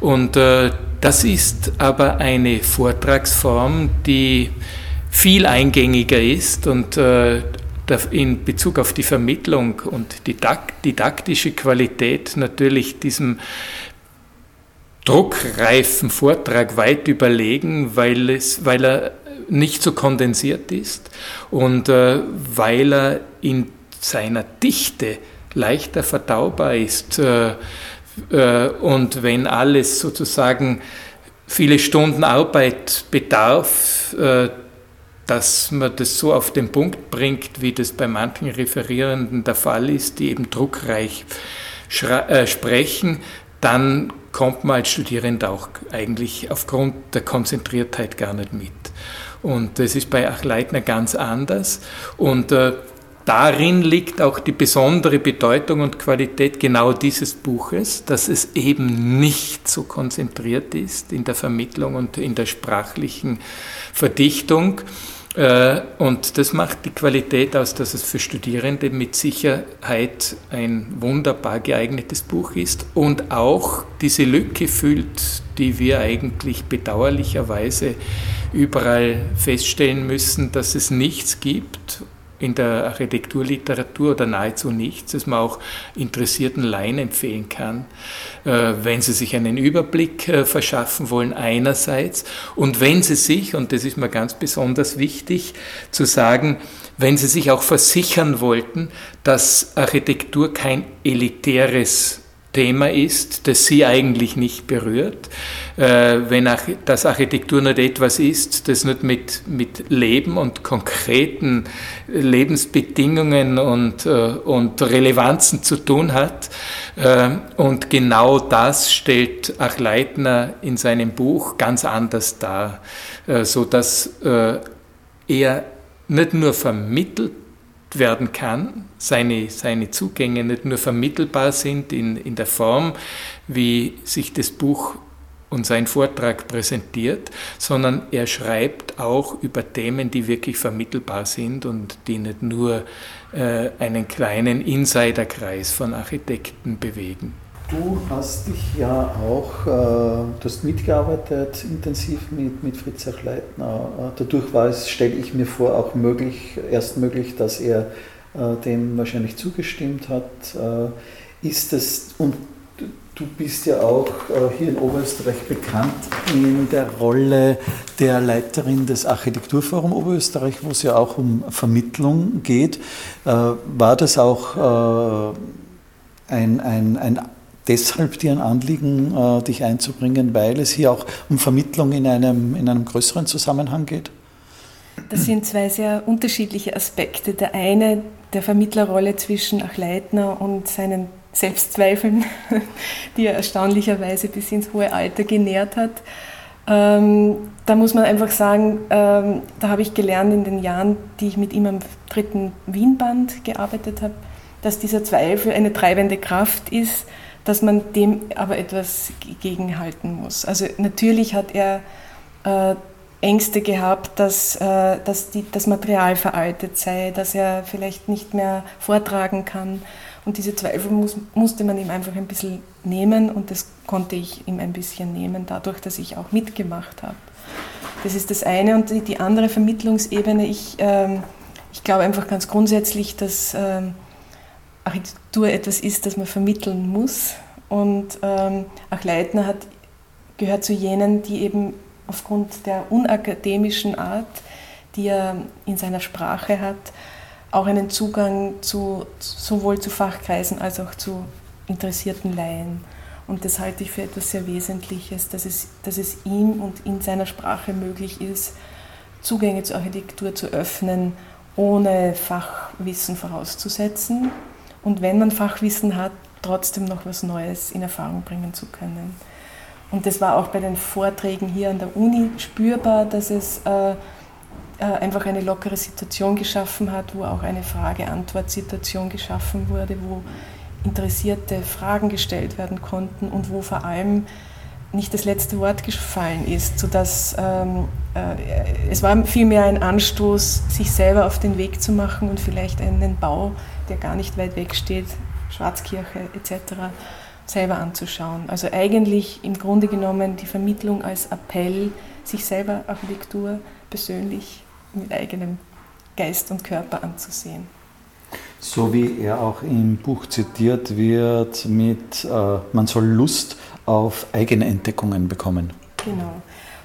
Und 0.00 0.36
äh, 0.36 0.70
das 1.02 1.24
ist 1.24 1.72
aber 1.76 2.16
eine 2.16 2.60
Vortragsform, 2.60 3.90
die 4.06 4.50
viel 5.10 5.44
eingängiger 5.44 6.20
ist 6.20 6.66
und 6.66 6.96
äh, 6.96 7.42
in 8.12 8.44
Bezug 8.44 8.78
auf 8.78 8.92
die 8.92 9.02
Vermittlung 9.02 9.80
und 9.80 10.26
die 10.28 10.36
didaktische 10.84 11.50
Qualität 11.50 12.36
natürlich 12.36 13.00
diesem 13.00 13.40
druckreifen 15.04 16.10
Vortrag 16.10 16.76
weit 16.76 17.08
überlegen, 17.08 17.96
weil, 17.96 18.30
es, 18.30 18.64
weil 18.64 18.84
er 18.84 19.12
nicht 19.48 19.82
so 19.82 19.92
kondensiert 19.92 20.70
ist 20.72 21.10
und 21.50 21.88
äh, 21.88 22.20
weil 22.54 22.92
er 22.92 23.20
in 23.40 23.72
seiner 23.98 24.44
Dichte 24.44 25.18
leichter 25.54 26.02
verdaubar 26.02 26.74
ist. 26.74 27.18
Äh, 27.18 27.54
äh, 28.30 28.68
und 28.68 29.22
wenn 29.22 29.46
alles 29.46 30.00
sozusagen 30.00 30.80
viele 31.46 31.78
Stunden 31.78 32.24
Arbeit 32.24 33.04
bedarf, 33.10 34.14
äh, 34.18 34.50
dass 35.26 35.70
man 35.70 35.94
das 35.94 36.18
so 36.18 36.34
auf 36.34 36.52
den 36.52 36.72
Punkt 36.72 37.10
bringt, 37.10 37.60
wie 37.60 37.72
das 37.72 37.92
bei 37.92 38.08
manchen 38.08 38.50
Referierenden 38.50 39.44
der 39.44 39.54
Fall 39.54 39.88
ist, 39.88 40.18
die 40.18 40.30
eben 40.30 40.50
druckreich 40.50 41.24
äh, 42.28 42.46
sprechen, 42.46 43.20
dann 43.60 44.12
kommt 44.32 44.64
man 44.64 44.76
als 44.76 44.88
Studierender 44.88 45.50
auch 45.50 45.68
eigentlich 45.90 46.50
aufgrund 46.50 47.14
der 47.14 47.22
Konzentriertheit 47.22 48.16
gar 48.16 48.32
nicht 48.32 48.52
mit. 48.52 48.72
Und 49.42 49.78
das 49.78 49.96
ist 49.96 50.10
bei 50.10 50.28
Achleitner 50.28 50.80
ganz 50.80 51.14
anders. 51.14 51.80
Und 52.16 52.52
äh, 52.52 52.72
darin 53.24 53.82
liegt 53.82 54.20
auch 54.20 54.38
die 54.38 54.52
besondere 54.52 55.18
Bedeutung 55.18 55.80
und 55.80 55.98
Qualität 55.98 56.60
genau 56.60 56.92
dieses 56.92 57.34
Buches, 57.34 58.04
dass 58.04 58.28
es 58.28 58.50
eben 58.54 59.18
nicht 59.18 59.68
so 59.68 59.84
konzentriert 59.84 60.74
ist 60.74 61.12
in 61.12 61.24
der 61.24 61.34
Vermittlung 61.34 61.94
und 61.94 62.18
in 62.18 62.34
der 62.34 62.46
sprachlichen 62.46 63.40
Verdichtung, 63.92 64.82
und 65.36 66.38
das 66.38 66.52
macht 66.52 66.84
die 66.84 66.90
Qualität 66.90 67.54
aus, 67.54 67.74
dass 67.74 67.94
es 67.94 68.02
für 68.02 68.18
Studierende 68.18 68.90
mit 68.90 69.14
Sicherheit 69.14 70.36
ein 70.50 70.88
wunderbar 70.98 71.60
geeignetes 71.60 72.22
Buch 72.22 72.56
ist 72.56 72.86
und 72.94 73.30
auch 73.30 73.84
diese 74.00 74.24
Lücke 74.24 74.66
füllt, 74.66 75.42
die 75.56 75.78
wir 75.78 76.00
eigentlich 76.00 76.64
bedauerlicherweise 76.64 77.94
überall 78.52 79.22
feststellen 79.36 80.04
müssen, 80.04 80.50
dass 80.50 80.74
es 80.74 80.90
nichts 80.90 81.38
gibt 81.38 82.02
in 82.40 82.54
der 82.54 82.86
Architekturliteratur 82.86 84.12
oder 84.12 84.26
nahezu 84.26 84.70
nichts, 84.70 85.12
das 85.12 85.26
man 85.26 85.38
auch 85.38 85.58
interessierten 85.94 86.62
Laien 86.62 86.98
empfehlen 86.98 87.48
kann, 87.48 87.84
äh, 88.44 88.72
wenn 88.82 89.02
sie 89.02 89.12
sich 89.12 89.36
einen 89.36 89.56
Überblick 89.56 90.28
äh, 90.28 90.44
verschaffen 90.44 91.10
wollen 91.10 91.32
einerseits 91.32 92.24
und 92.56 92.80
wenn 92.80 93.02
sie 93.02 93.16
sich, 93.16 93.54
und 93.54 93.72
das 93.72 93.84
ist 93.84 93.96
mir 93.96 94.08
ganz 94.08 94.34
besonders 94.34 94.98
wichtig 94.98 95.54
zu 95.90 96.04
sagen, 96.06 96.56
wenn 96.96 97.16
sie 97.16 97.28
sich 97.28 97.50
auch 97.50 97.62
versichern 97.62 98.40
wollten, 98.40 98.88
dass 99.22 99.76
Architektur 99.76 100.52
kein 100.52 100.84
elitäres 101.04 102.19
Thema 102.52 102.90
ist, 102.90 103.46
das 103.46 103.66
sie 103.66 103.84
eigentlich 103.84 104.36
nicht 104.36 104.66
berührt. 104.66 105.28
Äh, 105.76 106.18
wenn 106.28 106.48
das 106.84 107.06
Architektur 107.06 107.60
nicht 107.60 107.78
etwas 107.78 108.18
ist, 108.18 108.68
das 108.68 108.84
nicht 108.84 109.04
mit, 109.04 109.42
mit 109.46 109.84
Leben 109.88 110.36
und 110.36 110.64
konkreten 110.64 111.64
Lebensbedingungen 112.08 113.58
und, 113.58 114.04
äh, 114.04 114.10
und 114.10 114.82
Relevanzen 114.82 115.62
zu 115.62 115.76
tun 115.76 116.12
hat. 116.12 116.50
Äh, 116.96 117.30
und 117.56 117.88
genau 117.88 118.40
das 118.40 118.92
stellt 118.92 119.60
Achleitner 119.60 120.54
in 120.62 120.76
seinem 120.76 121.10
Buch 121.10 121.56
ganz 121.56 121.84
anders 121.84 122.38
dar, 122.38 122.80
sodass 123.42 124.10
er 125.28 125.64
nicht 126.08 126.34
nur 126.34 126.52
vermittelt 126.52 127.32
werden 127.98 128.32
kann, 128.32 128.84
seine, 128.98 129.50
seine 129.50 129.90
Zugänge 129.90 130.44
nicht 130.44 130.64
nur 130.64 130.78
vermittelbar 130.78 131.52
sind 131.52 131.92
in, 131.92 132.16
in 132.16 132.34
der 132.34 132.46
Form, 132.46 132.92
wie 133.48 133.98
sich 134.04 134.32
das 134.32 134.50
Buch 134.50 134.96
und 135.50 135.66
sein 135.66 135.86
Vortrag 135.86 136.46
präsentiert, 136.46 137.30
sondern 137.58 138.02
er 138.12 138.26
schreibt 138.26 139.00
auch 139.00 139.42
über 139.42 139.72
Themen, 139.72 140.10
die 140.10 140.28
wirklich 140.28 140.56
vermittelbar 140.56 141.26
sind 141.26 141.66
und 141.66 141.98
die 142.06 142.18
nicht 142.18 142.42
nur 142.42 142.84
äh, 143.32 143.70
einen 143.78 144.06
kleinen 144.06 144.60
Insiderkreis 144.64 145.72
von 145.72 145.92
Architekten 145.92 146.78
bewegen. 146.78 147.34
Du 147.70 147.98
hast 148.10 148.48
dich 148.48 148.74
ja 148.76 149.14
auch, 149.24 149.64
äh, 149.64 149.70
du 149.70 150.44
hast 150.44 150.64
mitgearbeitet 150.64 151.64
intensiv 151.64 152.32
mit, 152.32 152.64
mit 152.64 152.76
Fritz 152.76 153.06
Achleitner. 153.06 153.88
Äh, 153.96 154.02
dadurch 154.16 154.52
war 154.52 154.66
es, 154.66 154.88
stelle 154.88 155.14
ich 155.14 155.34
mir 155.34 155.46
vor, 155.46 155.76
auch 155.76 155.94
möglich, 155.94 156.58
erst 156.68 156.96
möglich, 156.96 157.36
dass 157.36 157.60
er 157.60 157.86
äh, 158.34 158.56
dem 158.64 158.98
wahrscheinlich 158.98 159.36
zugestimmt 159.36 160.08
hat. 160.08 160.24
Äh, 160.56 161.46
ist 161.46 161.72
es, 161.72 162.08
und 162.18 162.34
du 163.14 163.24
bist 163.38 163.66
ja 163.66 163.80
auch 163.82 164.08
äh, 164.08 164.56
hier 164.58 164.70
in 164.70 164.76
Oberösterreich 164.76 165.40
bekannt 165.48 165.94
in 166.34 166.68
der 166.70 166.90
Rolle 166.90 167.56
der 168.00 168.20
Leiterin 168.20 168.86
des 168.86 169.06
Architekturforum 169.06 169.92
Oberösterreich, 169.92 170.64
wo 170.64 170.70
es 170.70 170.82
ja 170.82 170.96
auch 170.96 171.18
um 171.18 171.44
Vermittlung 171.50 172.42
geht. 172.42 172.80
Äh, 173.24 173.30
war 173.30 173.94
das 173.94 174.18
auch 174.18 175.36
ein, 176.28 176.60
ein, 176.60 176.96
ein 176.96 177.20
deshalb 177.70 178.18
dir 178.18 178.32
ein 178.32 178.40
Anliegen, 178.40 179.16
äh, 179.16 179.42
dich 179.42 179.62
einzubringen, 179.62 180.34
weil 180.34 180.58
es 180.58 180.70
hier 180.70 180.90
auch 180.90 181.06
um 181.28 181.38
Vermittlung 181.38 181.92
in 181.92 182.06
einem, 182.06 182.56
in 182.56 182.68
einem 182.68 182.84
größeren 182.84 183.26
Zusammenhang 183.26 183.86
geht? 183.86 184.10
Das 185.08 185.24
sind 185.24 185.46
zwei 185.46 185.68
sehr 185.68 186.02
unterschiedliche 186.06 186.74
Aspekte. 186.74 187.32
Der 187.32 187.54
eine 187.54 188.02
der 188.32 188.42
Vermittlerrolle 188.42 189.14
zwischen 189.16 189.62
Achleitner 189.62 190.40
und 190.40 190.66
seinen 190.66 191.06
Selbstzweifeln, 191.32 192.24
die 193.16 193.26
er 193.26 193.34
erstaunlicherweise 193.34 194.28
bis 194.28 194.50
ins 194.50 194.72
hohe 194.72 194.92
Alter 194.92 195.22
genährt 195.22 195.76
hat. 195.76 196.02
Ähm, 196.66 197.36
da 197.66 197.76
muss 197.76 197.94
man 197.94 198.04
einfach 198.04 198.30
sagen, 198.30 198.80
ähm, 198.90 199.42
da 199.60 199.68
habe 199.68 199.82
ich 199.82 199.94
gelernt 199.94 200.34
in 200.34 200.42
den 200.42 200.58
Jahren, 200.60 200.96
die 201.20 201.28
ich 201.28 201.36
mit 201.36 201.52
ihm 201.52 201.66
am 201.66 201.78
dritten 202.08 202.52
Wienband 202.66 203.44
gearbeitet 203.44 204.02
habe, 204.02 204.14
dass 204.62 204.80
dieser 204.80 205.04
Zweifel 205.04 205.52
eine 205.52 205.72
treibende 205.72 206.16
Kraft 206.16 206.70
ist, 206.70 207.06
dass 207.50 207.62
man 207.62 207.92
dem 207.94 208.20
aber 208.36 208.58
etwas 208.58 209.10
gegenhalten 209.40 210.14
muss. 210.14 210.44
Also 210.44 210.66
natürlich 210.78 211.34
hat 211.34 211.52
er 211.52 211.80
äh, 212.44 212.76
Ängste 213.20 213.60
gehabt, 213.60 214.20
dass, 214.20 214.54
äh, 214.54 214.98
dass 215.04 215.30
die, 215.30 215.44
das 215.50 215.66
Material 215.66 216.14
veraltet 216.14 216.78
sei, 216.78 217.10
dass 217.10 217.34
er 217.34 217.64
vielleicht 217.64 218.08
nicht 218.08 218.34
mehr 218.34 218.62
vortragen 218.78 219.44
kann. 219.44 219.82
Und 220.24 220.36
diese 220.36 220.54
Zweifel 220.54 220.92
muss, 220.92 221.16
musste 221.34 221.64
man 221.64 221.76
ihm 221.76 221.90
einfach 221.90 222.14
ein 222.14 222.28
bisschen 222.28 222.62
nehmen 222.84 223.30
und 223.30 223.50
das 223.50 223.66
konnte 223.84 224.14
ich 224.14 224.46
ihm 224.46 224.60
ein 224.60 224.72
bisschen 224.72 225.12
nehmen, 225.12 225.46
dadurch, 225.46 225.80
dass 225.80 225.98
ich 225.98 226.16
auch 226.16 226.30
mitgemacht 226.30 227.02
habe. 227.02 227.16
Das 228.04 228.14
ist 228.14 228.30
das 228.30 228.44
eine. 228.44 228.76
Und 228.76 228.90
die, 228.90 229.00
die 229.00 229.18
andere 229.18 229.48
Vermittlungsebene, 229.48 230.46
ich, 230.46 230.76
ähm, 230.78 231.24
ich 231.72 231.82
glaube 231.82 232.04
einfach 232.04 232.28
ganz 232.28 232.46
grundsätzlich, 232.46 233.16
dass 233.16 233.54
ähm, 233.58 233.96
Architektur 234.84 235.48
etwas 235.48 235.80
ist, 235.80 236.06
das 236.06 236.16
man 236.16 236.26
vermitteln 236.26 236.88
muss. 236.88 237.34
Und 237.68 238.18
ähm, 238.22 238.66
auch 238.90 239.04
Leitner 239.04 239.46
hat 239.46 239.58
gehört 240.36 240.64
zu 240.64 240.72
jenen, 240.72 241.22
die 241.22 241.42
eben 241.42 241.74
aufgrund 242.06 242.66
der 242.66 242.90
unakademischen 242.90 243.94
Art, 243.94 244.42
die 244.96 245.08
er 245.08 245.36
in 245.66 245.76
seiner 245.76 246.00
Sprache 246.00 246.60
hat, 246.60 246.92
auch 247.52 247.66
einen 247.66 247.90
Zugang 247.90 248.54
zu, 248.62 249.06
sowohl 249.18 249.80
zu 249.80 249.90
Fachkreisen 249.90 250.60
als 250.60 250.80
auch 250.80 250.94
zu 250.94 251.24
interessierten 251.66 252.34
Laien. 252.34 252.84
Und 253.26 253.44
das 253.44 253.60
halte 253.60 253.84
ich 253.84 253.92
für 253.92 254.02
etwas 254.02 254.30
sehr 254.30 254.46
Wesentliches, 254.46 255.28
dass 255.28 255.46
es, 255.46 255.68
dass 255.84 255.98
es 255.98 256.18
ihm 256.24 256.60
und 256.60 256.84
in 256.84 257.00
seiner 257.00 257.26
Sprache 257.26 257.72
möglich 257.72 258.20
ist, 258.20 258.54
Zugänge 259.20 259.62
zur 259.62 259.76
Architektur 259.76 260.34
zu 260.34 260.48
öffnen, 260.48 261.12
ohne 261.54 262.14
Fachwissen 262.14 263.16
vorauszusetzen. 263.16 264.32
Und 264.82 265.02
wenn 265.02 265.18
man 265.18 265.30
Fachwissen 265.30 265.96
hat, 265.96 266.12
trotzdem 266.42 266.84
noch 266.84 267.04
was 267.04 267.22
Neues 267.22 267.70
in 267.70 267.82
Erfahrung 267.82 268.22
bringen 268.22 268.54
zu 268.54 268.66
können. 268.66 269.14
Und 269.90 270.06
das 270.06 270.20
war 270.20 270.36
auch 270.36 270.48
bei 270.48 270.60
den 270.60 270.76
Vorträgen 270.76 271.48
hier 271.48 271.70
an 271.70 271.78
der 271.78 271.96
Uni 271.96 272.30
spürbar, 272.38 273.04
dass 273.04 273.30
es 273.30 273.60
äh, 273.64 273.90
äh, 273.90 273.96
einfach 274.78 275.26
eine 275.26 275.40
lockere 275.40 275.76
Situation 275.76 276.36
geschaffen 276.36 276.92
hat, 276.92 277.14
wo 277.14 277.24
auch 277.24 277.42
eine 277.42 277.62
Frage-Antwort-Situation 277.62 279.10
geschaffen 279.10 279.68
wurde, 279.68 279.96
wo 280.02 280.22
interessierte 280.84 281.60
Fragen 281.62 282.08
gestellt 282.08 282.56
werden 282.56 282.80
konnten 282.80 283.28
und 283.28 283.50
wo 283.50 283.60
vor 283.60 283.84
allem 283.84 284.26
nicht 284.92 285.14
das 285.14 285.24
letzte 285.24 285.58
Wort 285.58 285.84
gefallen 285.84 286.46
ist, 286.46 286.78
sodass 286.78 287.36
ähm, 287.38 287.88
äh, 288.14 288.90
es 288.90 289.02
war 289.02 289.24
vielmehr 289.24 289.64
ein 289.64 289.82
Anstoß, 289.82 290.62
sich 290.68 290.90
selber 290.90 291.26
auf 291.26 291.38
den 291.38 291.58
Weg 291.58 291.80
zu 291.80 291.92
machen 291.92 292.28
und 292.28 292.40
vielleicht 292.40 292.80
einen 292.80 293.16
Bau, 293.16 293.52
der 293.88 293.96
gar 293.96 294.16
nicht 294.16 294.36
weit 294.36 294.56
weg 294.56 294.74
steht, 294.74 295.06
Schwarzkirche 295.50 296.28
etc., 296.34 296.74
selber 297.46 297.78
anzuschauen. 297.78 298.44
Also 298.48 298.68
eigentlich 298.72 299.40
im 299.42 299.54
Grunde 299.54 299.88
genommen 299.88 300.36
die 300.36 300.46
Vermittlung 300.46 301.02
als 301.02 301.26
Appell, 301.26 301.92
sich 302.24 302.44
selber 302.44 302.84
Architektur 302.86 303.58
persönlich 303.90 304.62
mit 304.94 305.12
eigenem 305.12 305.58
Geist 306.16 306.50
und 306.50 306.62
Körper 306.64 307.02
anzusehen. 307.02 307.66
So 308.60 308.92
wie 308.92 309.20
er 309.20 309.40
auch 309.40 309.62
im 309.62 309.96
Buch 309.96 310.26
zitiert 310.26 310.96
wird 310.96 311.64
mit, 311.66 312.24
äh, 312.24 312.58
man 312.72 312.86
soll 312.86 313.04
Lust 313.04 313.56
auf 313.90 314.26
eigene 314.32 314.66
Entdeckungen 314.66 315.26
bekommen. 315.26 315.72
Genau. 316.04 316.32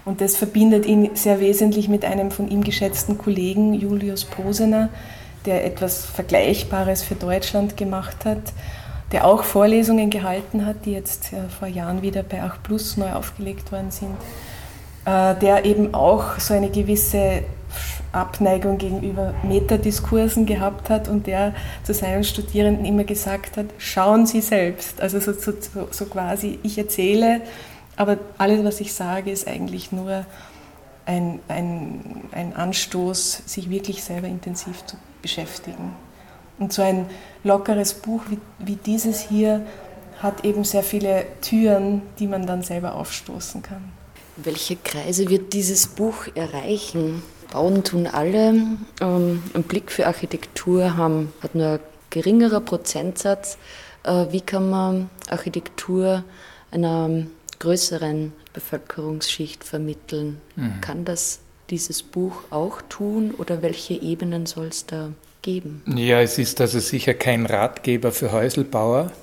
Und 0.05 0.21
das 0.21 0.35
verbindet 0.35 0.85
ihn 0.85 1.11
sehr 1.15 1.39
wesentlich 1.39 1.87
mit 1.87 2.03
einem 2.03 2.31
von 2.31 2.47
ihm 2.49 2.63
geschätzten 2.63 3.17
Kollegen, 3.17 3.73
Julius 3.73 4.25
Posener, 4.25 4.89
der 5.45 5.65
etwas 5.65 6.05
Vergleichbares 6.05 7.03
für 7.03 7.15
Deutschland 7.15 7.77
gemacht 7.77 8.25
hat, 8.25 8.53
der 9.11 9.25
auch 9.25 9.43
Vorlesungen 9.43 10.09
gehalten 10.09 10.65
hat, 10.65 10.85
die 10.85 10.93
jetzt 10.93 11.31
äh, 11.31 11.47
vor 11.47 11.67
Jahren 11.67 12.01
wieder 12.01 12.23
bei 12.23 12.41
8 12.41 12.63
Plus 12.63 12.97
neu 12.97 13.13
aufgelegt 13.13 13.71
worden 13.71 13.91
sind, 13.91 14.15
äh, 15.05 15.35
der 15.35 15.65
eben 15.65 15.93
auch 15.93 16.39
so 16.39 16.55
eine 16.55 16.71
gewisse 16.71 17.43
Abneigung 18.15 18.77
gegenüber 18.77 19.33
Metadiskursen 19.43 20.45
gehabt 20.45 20.89
hat 20.89 21.07
und 21.07 21.27
der 21.27 21.53
zu 21.83 21.93
seinen 21.93 22.23
Studierenden 22.23 22.85
immer 22.85 23.03
gesagt 23.03 23.57
hat, 23.57 23.67
schauen 23.77 24.25
Sie 24.25 24.41
selbst. 24.41 25.01
Also 25.01 25.19
so, 25.19 25.33
so, 25.33 25.53
so 25.91 26.05
quasi, 26.05 26.59
ich 26.63 26.77
erzähle, 26.77 27.41
aber 27.95 28.17
alles, 28.37 28.63
was 28.63 28.81
ich 28.81 28.93
sage, 28.93 29.31
ist 29.31 29.47
eigentlich 29.47 29.91
nur 29.91 30.25
ein, 31.05 31.39
ein, 31.47 32.23
ein 32.31 32.55
Anstoß, 32.55 33.43
sich 33.45 33.69
wirklich 33.69 34.03
selber 34.03 34.27
intensiv 34.27 34.85
zu 34.85 34.97
beschäftigen. 35.21 35.93
Und 36.57 36.73
so 36.73 36.81
ein 36.81 37.05
lockeres 37.43 37.93
Buch 37.93 38.21
wie, 38.29 38.39
wie 38.59 38.75
dieses 38.75 39.19
hier 39.21 39.65
hat 40.19 40.45
eben 40.45 40.63
sehr 40.63 40.83
viele 40.83 41.25
Türen, 41.41 42.01
die 42.19 42.27
man 42.27 42.47
dann 42.47 42.63
selber 42.63 42.95
aufstoßen 42.95 43.61
kann. 43.61 43.91
Welche 44.37 44.75
Kreise 44.77 45.29
wird 45.29 45.53
dieses 45.53 45.87
Buch 45.87 46.27
erreichen? 46.35 47.21
Bauen 47.55 47.85
tun 47.85 48.05
alle. 48.05 48.53
Ähm, 48.99 49.43
ein 49.53 49.63
Blick 49.63 49.89
für 49.89 50.07
Architektur 50.07 50.97
haben, 50.97 51.31
hat 51.41 51.55
nur 51.55 51.65
ein 51.67 51.79
geringerer 52.09 52.59
Prozentsatz. 52.59 53.57
Äh, 54.03 54.25
wie 54.31 54.41
kann 54.41 54.69
man 54.69 55.09
Architektur 55.29 56.25
einer 56.71 57.09
größeren 57.59 58.33
Bevölkerungsschicht 58.51 59.63
vermitteln? 59.63 60.41
Mhm. 60.57 60.81
Kann 60.81 61.05
das 61.05 61.39
dieses 61.69 62.03
Buch 62.03 62.43
auch 62.49 62.81
tun 62.89 63.33
oder 63.37 63.61
welche 63.61 63.93
Ebenen 63.93 64.47
soll 64.47 64.65
es 64.65 64.85
da 64.85 65.11
geben? 65.41 65.81
Ja, 65.95 66.19
es 66.19 66.37
ist 66.37 66.59
also 66.59 66.79
sicher 66.79 67.13
kein 67.13 67.45
Ratgeber 67.45 68.11
für 68.11 68.33
Häuselbauer. 68.33 69.13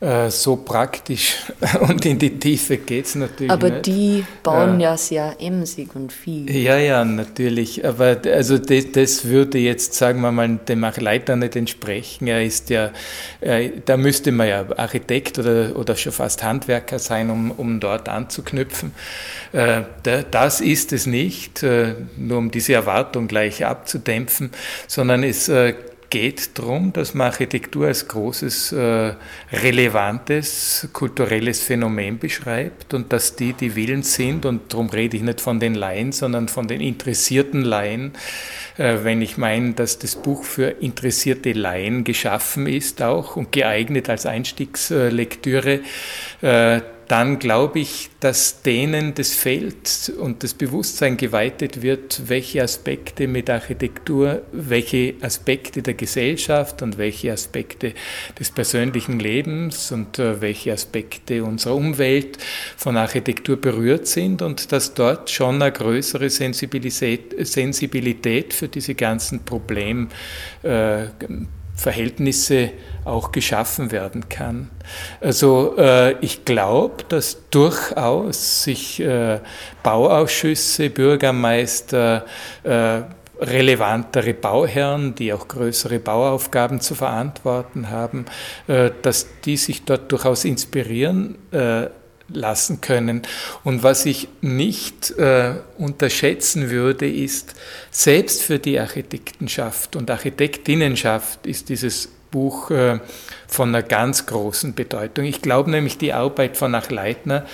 Äh, 0.00 0.30
so 0.30 0.56
praktisch 0.56 1.36
und 1.80 2.06
in 2.06 2.18
die 2.18 2.38
Tiefe 2.38 2.78
geht 2.78 3.04
es 3.04 3.16
natürlich 3.16 3.52
Aber 3.52 3.68
nicht. 3.68 3.84
die 3.84 4.24
bauen 4.42 4.80
äh, 4.80 4.84
ja 4.84 4.96
sehr 4.96 5.36
emsig 5.38 5.94
und 5.94 6.10
viel. 6.10 6.50
Ja, 6.50 6.78
ja, 6.78 7.04
natürlich. 7.04 7.84
Aber 7.84 8.16
also 8.24 8.56
das, 8.56 8.92
das 8.92 9.26
würde 9.26 9.58
jetzt, 9.58 9.92
sagen 9.92 10.22
wir 10.22 10.32
mal, 10.32 10.56
dem 10.56 10.86
Leiter 10.96 11.36
nicht 11.36 11.54
entsprechen. 11.54 12.28
Er 12.28 12.42
ist 12.42 12.70
ja, 12.70 12.92
äh, 13.42 13.72
da 13.84 13.98
müsste 13.98 14.32
man 14.32 14.48
ja 14.48 14.64
Architekt 14.74 15.38
oder, 15.38 15.76
oder 15.76 15.94
schon 15.96 16.12
fast 16.12 16.42
Handwerker 16.42 16.98
sein, 16.98 17.28
um, 17.28 17.50
um 17.50 17.78
dort 17.78 18.08
anzuknüpfen. 18.08 18.92
Das 19.52 20.60
ist 20.60 20.92
es 20.92 21.06
nicht, 21.06 21.64
nur 22.16 22.38
um 22.38 22.50
diese 22.50 22.72
Erwartung 22.74 23.26
gleich 23.26 23.66
abzudämpfen, 23.66 24.50
sondern 24.86 25.24
es 25.24 25.50
geht 26.10 26.58
darum, 26.58 26.92
dass 26.92 27.14
man 27.14 27.28
Architektur 27.28 27.86
als 27.86 28.06
großes, 28.08 28.72
äh, 28.72 29.14
relevantes 29.52 30.88
kulturelles 30.92 31.62
Phänomen 31.62 32.18
beschreibt 32.18 32.92
und 32.92 33.12
dass 33.12 33.36
die, 33.36 33.52
die 33.52 33.76
willens 33.76 34.14
sind, 34.14 34.44
und 34.44 34.72
darum 34.72 34.90
rede 34.90 35.16
ich 35.16 35.22
nicht 35.22 35.40
von 35.40 35.60
den 35.60 35.74
Laien, 35.74 36.12
sondern 36.12 36.48
von 36.48 36.66
den 36.66 36.80
interessierten 36.80 37.62
Laien, 37.62 38.12
äh, 38.76 38.98
wenn 39.02 39.22
ich 39.22 39.38
meine, 39.38 39.72
dass 39.72 39.98
das 39.98 40.16
Buch 40.16 40.44
für 40.44 40.68
interessierte 40.68 41.52
Laien 41.52 42.02
geschaffen 42.02 42.66
ist 42.66 43.00
auch 43.02 43.36
und 43.36 43.52
geeignet 43.52 44.10
als 44.10 44.26
Einstiegslektüre, 44.26 45.80
äh, 46.42 46.80
dann 47.10 47.40
glaube 47.40 47.80
ich, 47.80 48.08
dass 48.20 48.62
denen 48.62 49.14
das 49.14 49.32
Feld 49.32 50.12
und 50.20 50.44
das 50.44 50.54
Bewusstsein 50.54 51.16
geweitet 51.16 51.82
wird, 51.82 52.28
welche 52.28 52.62
Aspekte 52.62 53.26
mit 53.26 53.50
Architektur, 53.50 54.42
welche 54.52 55.14
Aspekte 55.20 55.82
der 55.82 55.94
Gesellschaft 55.94 56.82
und 56.82 56.98
welche 56.98 57.32
Aspekte 57.32 57.94
des 58.38 58.52
persönlichen 58.52 59.18
Lebens 59.18 59.90
und 59.90 60.20
äh, 60.20 60.40
welche 60.40 60.72
Aspekte 60.72 61.42
unserer 61.42 61.74
Umwelt 61.74 62.38
von 62.76 62.96
Architektur 62.96 63.56
berührt 63.56 64.06
sind 64.06 64.40
und 64.40 64.70
dass 64.70 64.94
dort 64.94 65.30
schon 65.30 65.60
eine 65.60 65.72
größere 65.72 66.30
Sensibilität, 66.30 67.34
für 68.54 68.68
diese 68.68 68.94
ganzen 68.94 69.40
Probleme 69.44 70.08
äh, 70.62 71.06
Verhältnisse 71.80 72.70
auch 73.06 73.32
geschaffen 73.32 73.90
werden 73.90 74.28
kann. 74.28 74.70
Also 75.20 75.76
äh, 75.78 76.12
ich 76.20 76.44
glaube, 76.44 77.04
dass 77.08 77.38
durchaus 77.50 78.64
sich 78.64 79.00
äh, 79.00 79.40
Bauausschüsse, 79.82 80.90
Bürgermeister, 80.90 82.26
äh, 82.64 83.00
relevantere 83.40 84.34
Bauherren, 84.34 85.14
die 85.14 85.32
auch 85.32 85.48
größere 85.48 85.98
Bauaufgaben 85.98 86.82
zu 86.82 86.94
verantworten 86.94 87.88
haben, 87.88 88.26
äh, 88.68 88.90
dass 89.00 89.26
die 89.46 89.56
sich 89.56 89.84
dort 89.86 90.12
durchaus 90.12 90.44
inspirieren 90.44 91.36
äh, 91.50 91.86
lassen 92.32 92.80
können. 92.80 93.22
Und 93.64 93.82
was 93.82 94.06
ich 94.06 94.28
nicht 94.40 95.10
äh, 95.18 95.54
unterschätzen 95.78 96.70
würde, 96.70 97.10
ist, 97.10 97.54
selbst 97.90 98.42
für 98.42 98.58
die 98.58 98.78
Architektenschaft 98.78 99.96
und 99.96 100.10
Architektinnenschaft 100.10 101.46
ist 101.46 101.68
dieses 101.68 102.08
Buch 102.30 102.70
äh, 102.70 103.00
von 103.48 103.70
einer 103.70 103.82
ganz 103.82 104.26
großen 104.26 104.74
Bedeutung. 104.74 105.24
Ich 105.24 105.42
glaube 105.42 105.70
nämlich, 105.70 105.98
die 105.98 106.12
Arbeit 106.12 106.56
von 106.56 106.74
Achleitner, 106.74 107.46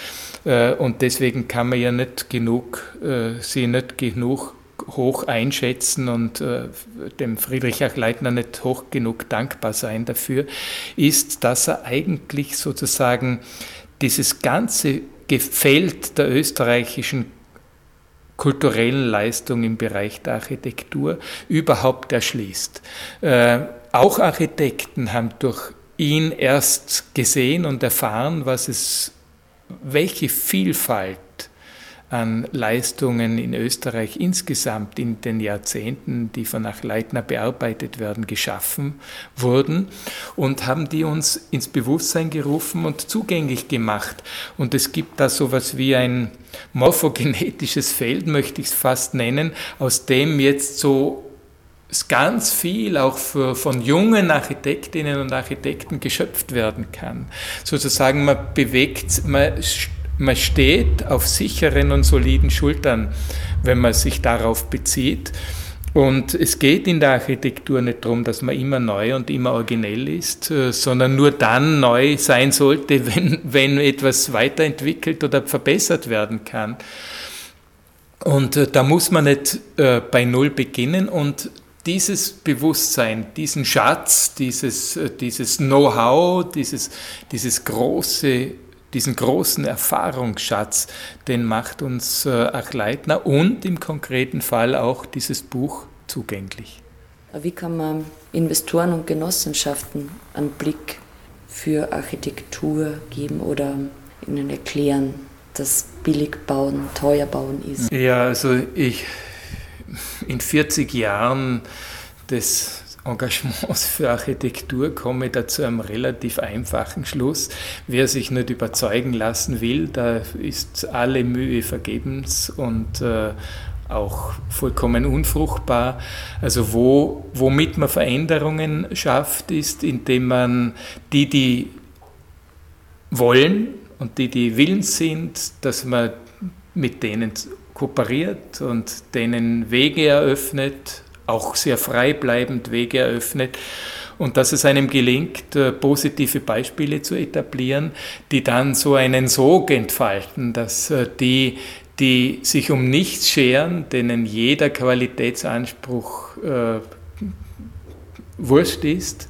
äh, 0.46 0.72
und 0.74 1.02
deswegen 1.02 1.48
kann 1.48 1.68
man 1.68 1.80
ja 1.80 1.92
nicht 1.92 2.30
genug, 2.30 2.96
äh, 3.02 3.40
sie 3.40 3.66
nicht 3.66 3.98
genug 3.98 4.54
hoch 4.88 5.24
einschätzen 5.24 6.08
und 6.08 6.40
äh, 6.40 6.68
dem 7.18 7.36
Friedrich 7.38 7.82
Achleitner 7.82 8.30
nicht 8.30 8.62
hoch 8.62 8.84
genug 8.90 9.28
dankbar 9.28 9.72
sein 9.72 10.04
dafür, 10.04 10.46
ist, 10.96 11.44
dass 11.44 11.66
er 11.68 11.84
eigentlich 11.84 12.56
sozusagen 12.56 13.40
dieses 14.00 14.40
ganze 14.40 15.00
Feld 15.50 16.18
der 16.18 16.30
österreichischen 16.30 17.32
kulturellen 18.37 19.06
Leistung 19.06 19.64
im 19.64 19.76
Bereich 19.76 20.20
der 20.22 20.35
Architektur 20.35 21.18
überhaupt 21.48 22.12
erschließt. 22.12 22.82
Äh, 23.22 23.61
auch 23.92 24.18
Architekten 24.18 25.12
haben 25.12 25.30
durch 25.38 25.72
ihn 25.96 26.32
erst 26.32 27.14
gesehen 27.14 27.64
und 27.64 27.82
erfahren, 27.82 28.44
was 28.44 28.68
es, 28.68 29.12
welche 29.82 30.28
Vielfalt 30.28 31.18
an 32.09 32.47
Leistungen 32.53 33.37
in 33.37 33.53
Österreich 33.53 34.16
insgesamt 34.16 34.99
in 34.99 35.21
den 35.21 35.40
Jahrzehnten, 35.40 36.31
die 36.33 36.45
von 36.45 36.64
Achleitner 36.64 37.23
bearbeitet 37.23 37.99
werden, 37.99 38.29
geschaffen 38.29 39.01
wurden 39.37 39.88
und 40.37 40.66
haben 40.66 40.88
die 40.88 41.03
uns 41.03 41.49
ins 41.51 41.66
Bewusstsein 41.66 42.31
gerufen 42.31 42.85
und 42.85 43.01
zugänglich 43.01 43.66
gemacht. 43.66 44.23
Und 44.57 44.73
es 44.75 44.92
gibt 44.92 45.19
da 45.19 45.29
sowas 45.29 45.77
wie 45.77 45.97
ein 45.97 46.31
morphogenetisches 46.73 47.92
Feld, 47.92 48.29
möchte 48.29 48.61
ich 48.61 48.69
es 48.69 48.75
fast 48.75 49.14
nennen, 49.14 49.53
aus 49.81 50.07
dem 50.07 50.38
jetzt 50.38 50.79
so 50.79 51.25
ganz 52.09 52.53
viel 52.53 52.97
auch 52.97 53.16
für, 53.16 53.55
von 53.55 53.81
jungen 53.81 54.31
Architektinnen 54.31 55.21
und 55.21 55.33
Architekten 55.33 56.01
geschöpft 56.01 56.53
werden 56.53 56.90
kann. 56.92 57.27
Sozusagen 57.64 58.25
man 58.25 58.38
bewegt, 58.55 59.25
man, 59.27 59.53
man 60.18 60.37
steht 60.37 61.07
auf 61.07 61.26
sicheren 61.26 61.92
und 61.92 62.05
soliden 62.05 62.50
Schultern, 62.50 63.12
wenn 63.62 63.79
man 63.79 63.92
sich 63.92 64.22
darauf 64.22 64.70
bezieht. 64.70 65.33
Und 65.92 66.35
es 66.35 66.59
geht 66.59 66.87
in 66.87 67.00
der 67.00 67.12
Architektur 67.12 67.81
nicht 67.81 68.05
darum, 68.05 68.22
dass 68.22 68.42
man 68.42 68.55
immer 68.55 68.79
neu 68.79 69.16
und 69.16 69.31
immer 69.31 69.52
originell 69.52 70.09
ist, 70.09 70.50
äh, 70.50 70.70
sondern 70.70 71.16
nur 71.16 71.31
dann 71.31 71.81
neu 71.81 72.18
sein 72.18 72.52
sollte, 72.52 73.07
wenn, 73.14 73.40
wenn 73.44 73.79
etwas 73.79 74.33
weiterentwickelt 74.33 75.24
oder 75.24 75.42
verbessert 75.42 76.11
werden 76.11 76.44
kann. 76.44 76.76
Und 78.24 78.57
äh, 78.57 78.66
da 78.66 78.83
muss 78.83 79.11
man 79.11 79.24
nicht 79.24 79.59
äh, 79.79 80.00
bei 80.00 80.26
Null 80.26 80.50
beginnen 80.50 81.09
und 81.09 81.50
dieses 81.87 82.33
Bewusstsein, 82.33 83.29
diesen 83.37 83.64
Schatz, 83.64 84.35
dieses, 84.35 84.98
dieses 85.20 85.59
Know-how, 85.59 86.50
dieses, 86.50 86.90
dieses 87.31 87.64
große, 87.64 88.50
diesen 88.94 89.16
großen 89.16 89.64
Erfahrungsschatz, 89.64 90.87
den 91.29 91.44
macht 91.44 91.83
uns 91.83 92.27
äh, 92.27 92.31
Achleitner 92.31 93.27
und 93.27 93.64
im 93.64 93.81
konkreten 93.81 94.40
Fall 94.40 94.75
auch 94.75 95.07
dieses 95.07 95.42
Buch 95.42 95.87
zugänglich. 96.07 96.83
Wie 97.33 97.51
kann 97.51 97.77
man 97.77 98.05
Investoren 98.33 98.92
und 98.92 99.07
Genossenschaften 99.07 100.09
einen 100.33 100.51
Blick 100.51 100.99
für 101.49 101.92
Architektur 101.92 102.99
geben 103.11 103.40
oder 103.40 103.75
ihnen 104.27 104.51
erklären, 104.51 105.14
dass 105.55 105.87
billig 106.03 106.46
bauen 106.46 106.88
teuer 106.94 107.27
bauen 107.27 107.62
ist? 107.70 107.92
Ja, 107.92 108.25
also 108.25 108.55
ich 108.75 109.05
in 110.27 110.40
40 110.40 110.92
Jahren 110.94 111.62
des 112.31 112.83
Engagements 113.07 113.87
für 113.87 114.11
Architektur 114.11 114.95
komme 114.95 115.27
ich 115.27 115.33
da 115.33 115.47
zu 115.47 115.64
einem 115.64 115.81
relativ 115.81 116.38
einfachen 116.38 117.05
Schluss. 117.05 117.49
Wer 117.87 118.09
sich 118.09 118.31
nicht 118.31 118.51
überzeugen 118.51 119.12
lassen 119.12 119.61
will, 119.61 119.88
da 119.88 120.21
ist 120.38 120.88
alle 120.88 121.25
Mühe 121.25 121.62
vergebens 121.62 122.51
und 122.51 123.01
äh, 123.01 123.33
auch 123.88 124.33
vollkommen 124.49 125.07
unfruchtbar. 125.07 126.01
Also 126.42 126.73
wo, 126.73 127.27
womit 127.35 127.79
man 127.79 127.88
Veränderungen 127.88 128.88
schafft, 128.95 129.51
ist, 129.51 129.85
indem 129.85 130.27
man 130.27 130.73
die, 131.12 131.29
die 131.29 131.71
wollen 133.11 133.69
und 133.99 134.19
die, 134.19 134.29
die 134.29 134.57
willens 134.57 134.97
sind, 134.97 135.53
dass 135.61 135.85
man 135.85 136.11
mit 136.75 137.03
denen 137.03 137.33
kooperiert 137.73 138.61
und 138.61 139.14
denen 139.14 139.71
Wege 139.71 140.09
eröffnet, 140.09 141.03
auch 141.26 141.56
sehr 141.56 141.78
freibleibend 141.78 142.70
Wege 142.70 142.98
eröffnet. 142.98 143.58
Und 144.18 144.36
dass 144.36 144.52
es 144.52 144.64
einem 144.64 144.88
gelingt, 144.88 145.54
äh, 145.56 145.72
positive 145.72 146.40
Beispiele 146.40 147.02
zu 147.02 147.14
etablieren, 147.14 147.92
die 148.32 148.42
dann 148.42 148.74
so 148.74 148.94
einen 148.94 149.28
Sog 149.28 149.70
entfalten, 149.70 150.54
dass 150.54 150.90
äh, 150.90 151.06
die, 151.20 151.58
die 151.98 152.40
sich 152.42 152.70
um 152.70 152.88
nichts 152.88 153.28
scheren, 153.28 153.88
denen 153.90 154.24
jeder 154.24 154.70
Qualitätsanspruch 154.70 156.38
äh, 156.38 156.80
wurscht 158.38 158.84
ist, 158.84 159.28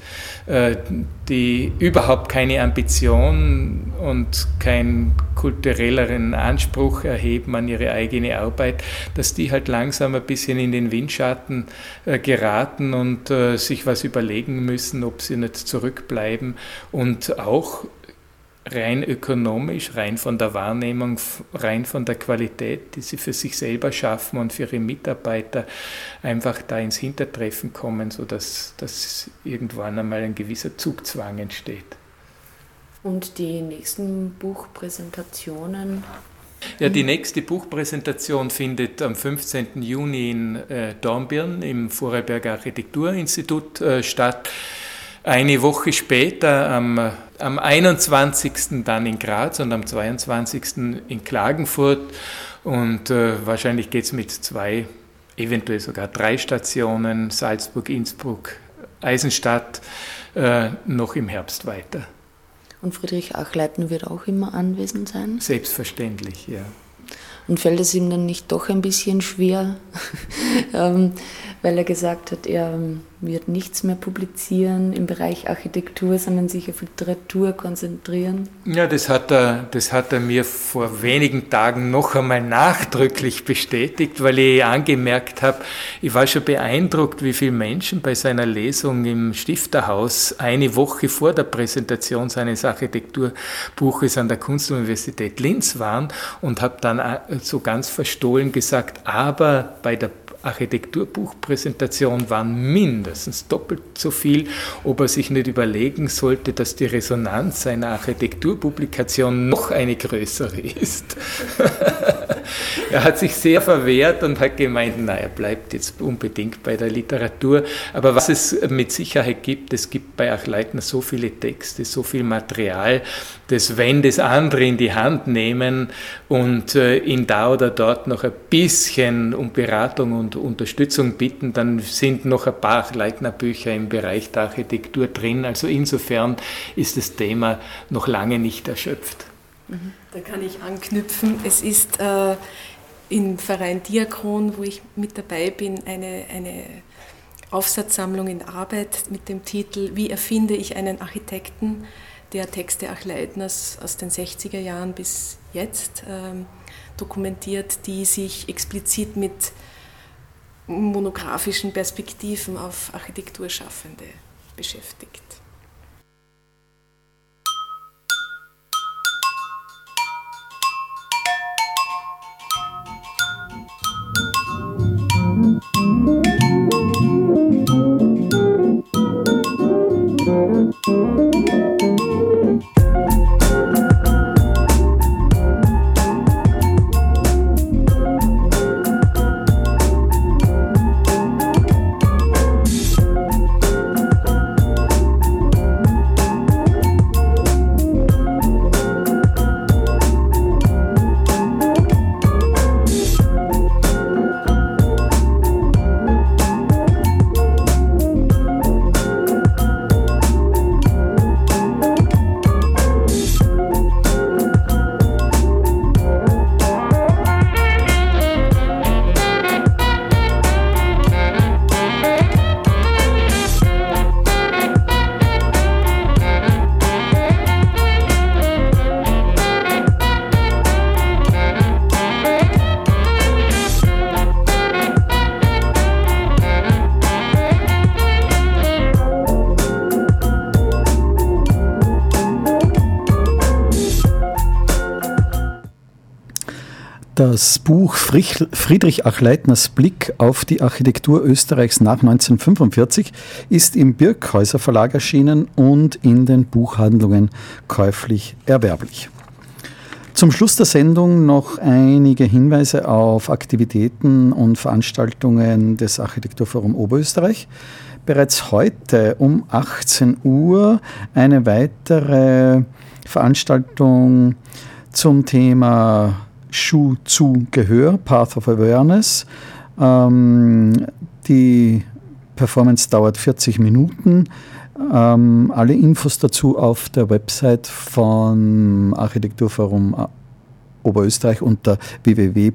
die 0.48 1.72
überhaupt 1.80 2.28
keine 2.28 2.62
Ambition 2.62 3.92
und 4.00 4.46
keinen 4.60 5.12
kulturelleren 5.34 6.34
Anspruch 6.34 7.04
erheben 7.04 7.54
an 7.54 7.68
ihre 7.68 7.92
eigene 7.92 8.38
Arbeit, 8.38 8.82
dass 9.14 9.34
die 9.34 9.50
halt 9.50 9.68
langsam 9.68 10.14
ein 10.14 10.22
bisschen 10.22 10.58
in 10.58 10.72
den 10.72 10.90
Windschatten 10.90 11.66
äh, 12.04 12.18
geraten 12.18 12.94
und 12.94 13.30
äh, 13.30 13.56
sich 13.56 13.86
was 13.86 14.04
überlegen 14.04 14.64
müssen, 14.64 15.04
ob 15.04 15.20
sie 15.20 15.36
nicht 15.36 15.56
zurückbleiben 15.56 16.54
und 16.90 17.38
auch 17.38 17.84
rein 18.66 19.04
ökonomisch, 19.04 19.94
rein 19.94 20.18
von 20.18 20.38
der 20.38 20.52
Wahrnehmung, 20.54 21.18
rein 21.54 21.84
von 21.84 22.04
der 22.04 22.16
Qualität, 22.16 22.96
die 22.96 23.00
sie 23.00 23.16
für 23.16 23.32
sich 23.32 23.56
selber 23.56 23.92
schaffen 23.92 24.38
und 24.38 24.52
für 24.52 24.64
ihre 24.64 24.80
Mitarbeiter 24.80 25.66
einfach 26.22 26.62
da 26.62 26.78
ins 26.78 26.96
Hintertreffen 26.96 27.72
kommen, 27.72 28.10
sodass 28.10 28.74
dass 28.76 29.30
irgendwann 29.44 29.98
einmal 29.98 30.22
ein 30.22 30.34
gewisser 30.34 30.76
Zugzwang 30.76 31.38
entsteht. 31.38 31.96
Und 33.02 33.38
die 33.38 33.62
nächsten 33.62 34.32
Buchpräsentationen? 34.32 36.02
Ja, 36.80 36.88
die 36.88 37.04
nächste 37.04 37.42
Buchpräsentation 37.42 38.50
findet 38.50 39.00
am 39.00 39.14
15. 39.14 39.82
Juni 39.82 40.30
in 40.30 40.56
äh, 40.68 40.94
Dornbirn 41.00 41.62
im 41.62 41.90
Vorarlberger 41.90 42.52
Architekturinstitut 42.52 43.80
äh, 43.80 44.02
statt. 44.02 44.48
Eine 45.26 45.60
Woche 45.60 45.92
später, 45.92 46.70
am, 46.70 47.10
am 47.40 47.58
21. 47.58 48.84
dann 48.84 49.06
in 49.06 49.18
Graz 49.18 49.58
und 49.58 49.72
am 49.72 49.84
22. 49.84 51.02
in 51.08 51.24
Klagenfurt. 51.24 52.14
Und 52.62 53.10
äh, 53.10 53.44
wahrscheinlich 53.44 53.90
geht 53.90 54.04
es 54.04 54.12
mit 54.12 54.30
zwei, 54.30 54.86
eventuell 55.36 55.80
sogar 55.80 56.06
drei 56.06 56.38
Stationen, 56.38 57.30
Salzburg, 57.30 57.88
Innsbruck, 57.88 58.52
Eisenstadt, 59.00 59.80
äh, 60.36 60.68
noch 60.86 61.16
im 61.16 61.26
Herbst 61.26 61.66
weiter. 61.66 62.06
Und 62.80 62.94
Friedrich 62.94 63.34
Achleitner 63.34 63.90
wird 63.90 64.06
auch 64.06 64.28
immer 64.28 64.54
anwesend 64.54 65.08
sein? 65.08 65.40
Selbstverständlich, 65.40 66.46
ja. 66.46 66.62
Und 67.48 67.58
fällt 67.58 67.80
es 67.80 67.94
ihm 67.94 68.10
dann 68.10 68.26
nicht 68.26 68.52
doch 68.52 68.68
ein 68.68 68.80
bisschen 68.80 69.20
schwer, 69.22 69.74
ähm, 70.72 71.14
weil 71.66 71.78
er 71.78 71.84
gesagt 71.84 72.30
hat, 72.30 72.46
er 72.46 72.74
ähm, 72.74 73.00
wird 73.20 73.48
nichts 73.48 73.82
mehr 73.82 73.96
publizieren 73.96 74.92
im 74.92 75.06
Bereich 75.06 75.48
Architektur, 75.48 76.16
sondern 76.16 76.48
sich 76.48 76.70
auf 76.70 76.80
Literatur 76.80 77.54
konzentrieren? 77.54 78.48
Ja, 78.64 78.86
das 78.86 79.08
hat 79.08 79.32
er, 79.32 79.66
das 79.72 79.92
hat 79.92 80.12
er 80.12 80.20
mir 80.20 80.44
vor 80.44 81.02
wenigen 81.02 81.50
Tagen 81.50 81.90
noch 81.90 82.14
einmal 82.14 82.40
nachdrücklich 82.40 83.44
bestätigt, 83.44 84.22
weil 84.22 84.38
ich 84.38 84.64
angemerkt 84.64 85.42
habe, 85.42 85.58
ich 86.00 86.14
war 86.14 86.28
schon 86.28 86.44
beeindruckt, 86.44 87.24
wie 87.24 87.32
viele 87.32 87.50
Menschen 87.50 88.00
bei 88.00 88.14
seiner 88.14 88.46
Lesung 88.46 89.04
im 89.04 89.34
Stifterhaus 89.34 90.38
eine 90.38 90.76
Woche 90.76 91.08
vor 91.08 91.32
der 91.32 91.42
Präsentation 91.42 92.28
seines 92.28 92.64
Architekturbuches 92.64 94.16
an 94.18 94.28
der 94.28 94.36
Kunstuniversität 94.36 95.40
Linz 95.40 95.80
waren 95.80 96.06
und 96.40 96.62
habe 96.62 96.76
dann 96.80 97.00
äh, 97.00 97.18
so 97.42 97.58
ganz 97.58 97.88
verstohlen 97.88 98.52
gesagt, 98.52 99.00
aber 99.04 99.74
bei 99.82 99.96
der 99.96 100.12
Architekturbuchpräsentation 100.46 102.30
waren 102.30 102.72
mindestens 102.72 103.48
doppelt 103.48 103.82
so 103.98 104.10
viel, 104.10 104.48
ob 104.84 105.00
er 105.00 105.08
sich 105.08 105.30
nicht 105.30 105.46
überlegen 105.46 106.08
sollte, 106.08 106.52
dass 106.52 106.76
die 106.76 106.86
Resonanz 106.86 107.66
einer 107.66 107.88
Architekturpublikation 107.88 109.48
noch 109.48 109.70
eine 109.70 109.96
größere 109.96 110.60
ist. 110.60 111.16
er 112.90 113.04
hat 113.04 113.18
sich 113.18 113.34
sehr 113.34 113.60
verwehrt 113.60 114.22
und 114.22 114.40
hat 114.40 114.56
gemeint, 114.56 114.94
na, 114.98 115.14
er 115.14 115.28
bleibt 115.28 115.72
jetzt 115.72 116.00
unbedingt 116.00 116.62
bei 116.62 116.76
der 116.76 116.90
Literatur. 116.90 117.64
Aber 117.92 118.14
was 118.14 118.28
es 118.28 118.68
mit 118.68 118.92
Sicherheit 118.92 119.42
gibt, 119.42 119.72
es 119.72 119.90
gibt 119.90 120.16
bei 120.16 120.32
Achleitner 120.32 120.80
so 120.80 121.00
viele 121.00 121.30
Texte, 121.30 121.84
so 121.84 122.02
viel 122.02 122.22
Material, 122.22 123.02
dass 123.48 123.76
wenn 123.76 124.02
das 124.02 124.18
andere 124.18 124.64
in 124.64 124.76
die 124.76 124.92
Hand 124.92 125.26
nehmen 125.26 125.88
und 126.28 126.74
äh, 126.74 126.98
ihn 126.98 127.26
da 127.26 127.52
oder 127.52 127.70
dort 127.70 128.06
noch 128.06 128.24
ein 128.24 128.32
bisschen 128.50 129.34
um 129.34 129.52
Beratung 129.52 130.12
und 130.12 130.36
Unterstützung 130.36 131.14
bitten, 131.14 131.52
dann 131.52 131.78
sind 131.78 132.24
noch 132.24 132.46
ein 132.46 132.60
paar 132.60 132.86
Leitner-Bücher 132.92 133.74
im 133.74 133.88
Bereich 133.88 134.30
der 134.30 134.42
Architektur 134.42 135.06
drin. 135.06 135.44
Also 135.44 135.66
insofern 135.66 136.36
ist 136.74 136.96
das 136.96 137.16
Thema 137.16 137.60
noch 137.90 138.08
lange 138.08 138.38
nicht 138.38 138.68
erschöpft. 138.68 139.26
Da 140.12 140.20
kann 140.20 140.42
ich 140.42 140.62
anknüpfen. 140.62 141.40
Es 141.44 141.62
ist 141.62 141.98
äh, 141.98 142.36
im 143.08 143.38
Verein 143.38 143.82
Diakron, 143.82 144.56
wo 144.56 144.62
ich 144.62 144.82
mit 144.94 145.18
dabei 145.18 145.50
bin, 145.50 145.84
eine, 145.86 146.26
eine 146.32 146.64
Aufsatzsammlung 147.50 148.28
in 148.28 148.42
Arbeit 148.42 149.04
mit 149.10 149.28
dem 149.28 149.44
Titel 149.44 149.90
Wie 149.94 150.10
erfinde 150.10 150.54
ich 150.54 150.76
einen 150.76 151.00
Architekten, 151.00 151.84
der 152.32 152.50
Texte 152.50 152.90
Achleitners 152.90 153.78
aus 153.82 153.96
den 153.96 154.10
60er 154.10 154.58
Jahren 154.58 154.92
bis 154.92 155.38
jetzt 155.52 156.02
ähm, 156.08 156.46
dokumentiert, 156.96 157.86
die 157.86 158.04
sich 158.04 158.48
explizit 158.48 159.16
mit 159.16 159.52
monografischen 160.66 161.72
Perspektiven 161.72 162.56
auf 162.56 162.92
Architekturschaffende 162.92 164.04
beschäftigt. 164.56 165.22
Das 247.16 247.58
Buch 247.58 247.94
Friedrich 247.94 249.06
Achleitners 249.06 249.70
Blick 249.70 250.12
auf 250.18 250.44
die 250.44 250.60
Architektur 250.60 251.24
Österreichs 251.24 251.80
nach 251.80 252.02
1945 252.02 253.10
ist 253.48 253.74
im 253.74 253.94
Birkhäuser 253.94 254.58
Verlag 254.58 254.92
erschienen 254.92 255.48
und 255.56 255.94
in 256.02 256.26
den 256.26 256.44
Buchhandlungen 256.44 257.30
käuflich 257.68 258.36
erwerblich. 258.44 259.08
Zum 260.12 260.30
Schluss 260.30 260.56
der 260.56 260.66
Sendung 260.66 261.24
noch 261.24 261.56
einige 261.56 262.24
Hinweise 262.24 262.86
auf 262.86 263.30
Aktivitäten 263.30 264.34
und 264.34 264.58
Veranstaltungen 264.58 265.78
des 265.78 265.98
Architekturforum 265.98 266.74
Oberösterreich. 266.74 267.48
Bereits 268.04 268.52
heute 268.52 269.14
um 269.14 269.44
18 269.48 270.18
Uhr 270.22 270.82
eine 271.14 271.46
weitere 271.46 272.64
Veranstaltung 273.06 274.34
zum 274.92 275.24
Thema 275.24 276.25
Schuh 276.56 276.96
zu 277.04 277.46
Gehör, 277.50 277.98
Path 277.98 278.36
of 278.36 278.48
Awareness. 278.48 279.26
Ähm, 279.78 280.86
die 281.28 281.84
Performance 282.34 282.88
dauert 282.88 283.18
40 283.18 283.58
Minuten. 283.58 284.24
Ähm, 284.92 285.52
alle 285.54 285.74
Infos 285.74 286.18
dazu 286.18 286.58
auf 286.58 286.88
der 286.88 287.10
Website 287.10 287.66
von 287.66 288.94
Architekturforum 288.94 290.08
Oberösterreich 290.82 291.42
unter 291.42 291.78
www.afo.at. 292.04 292.52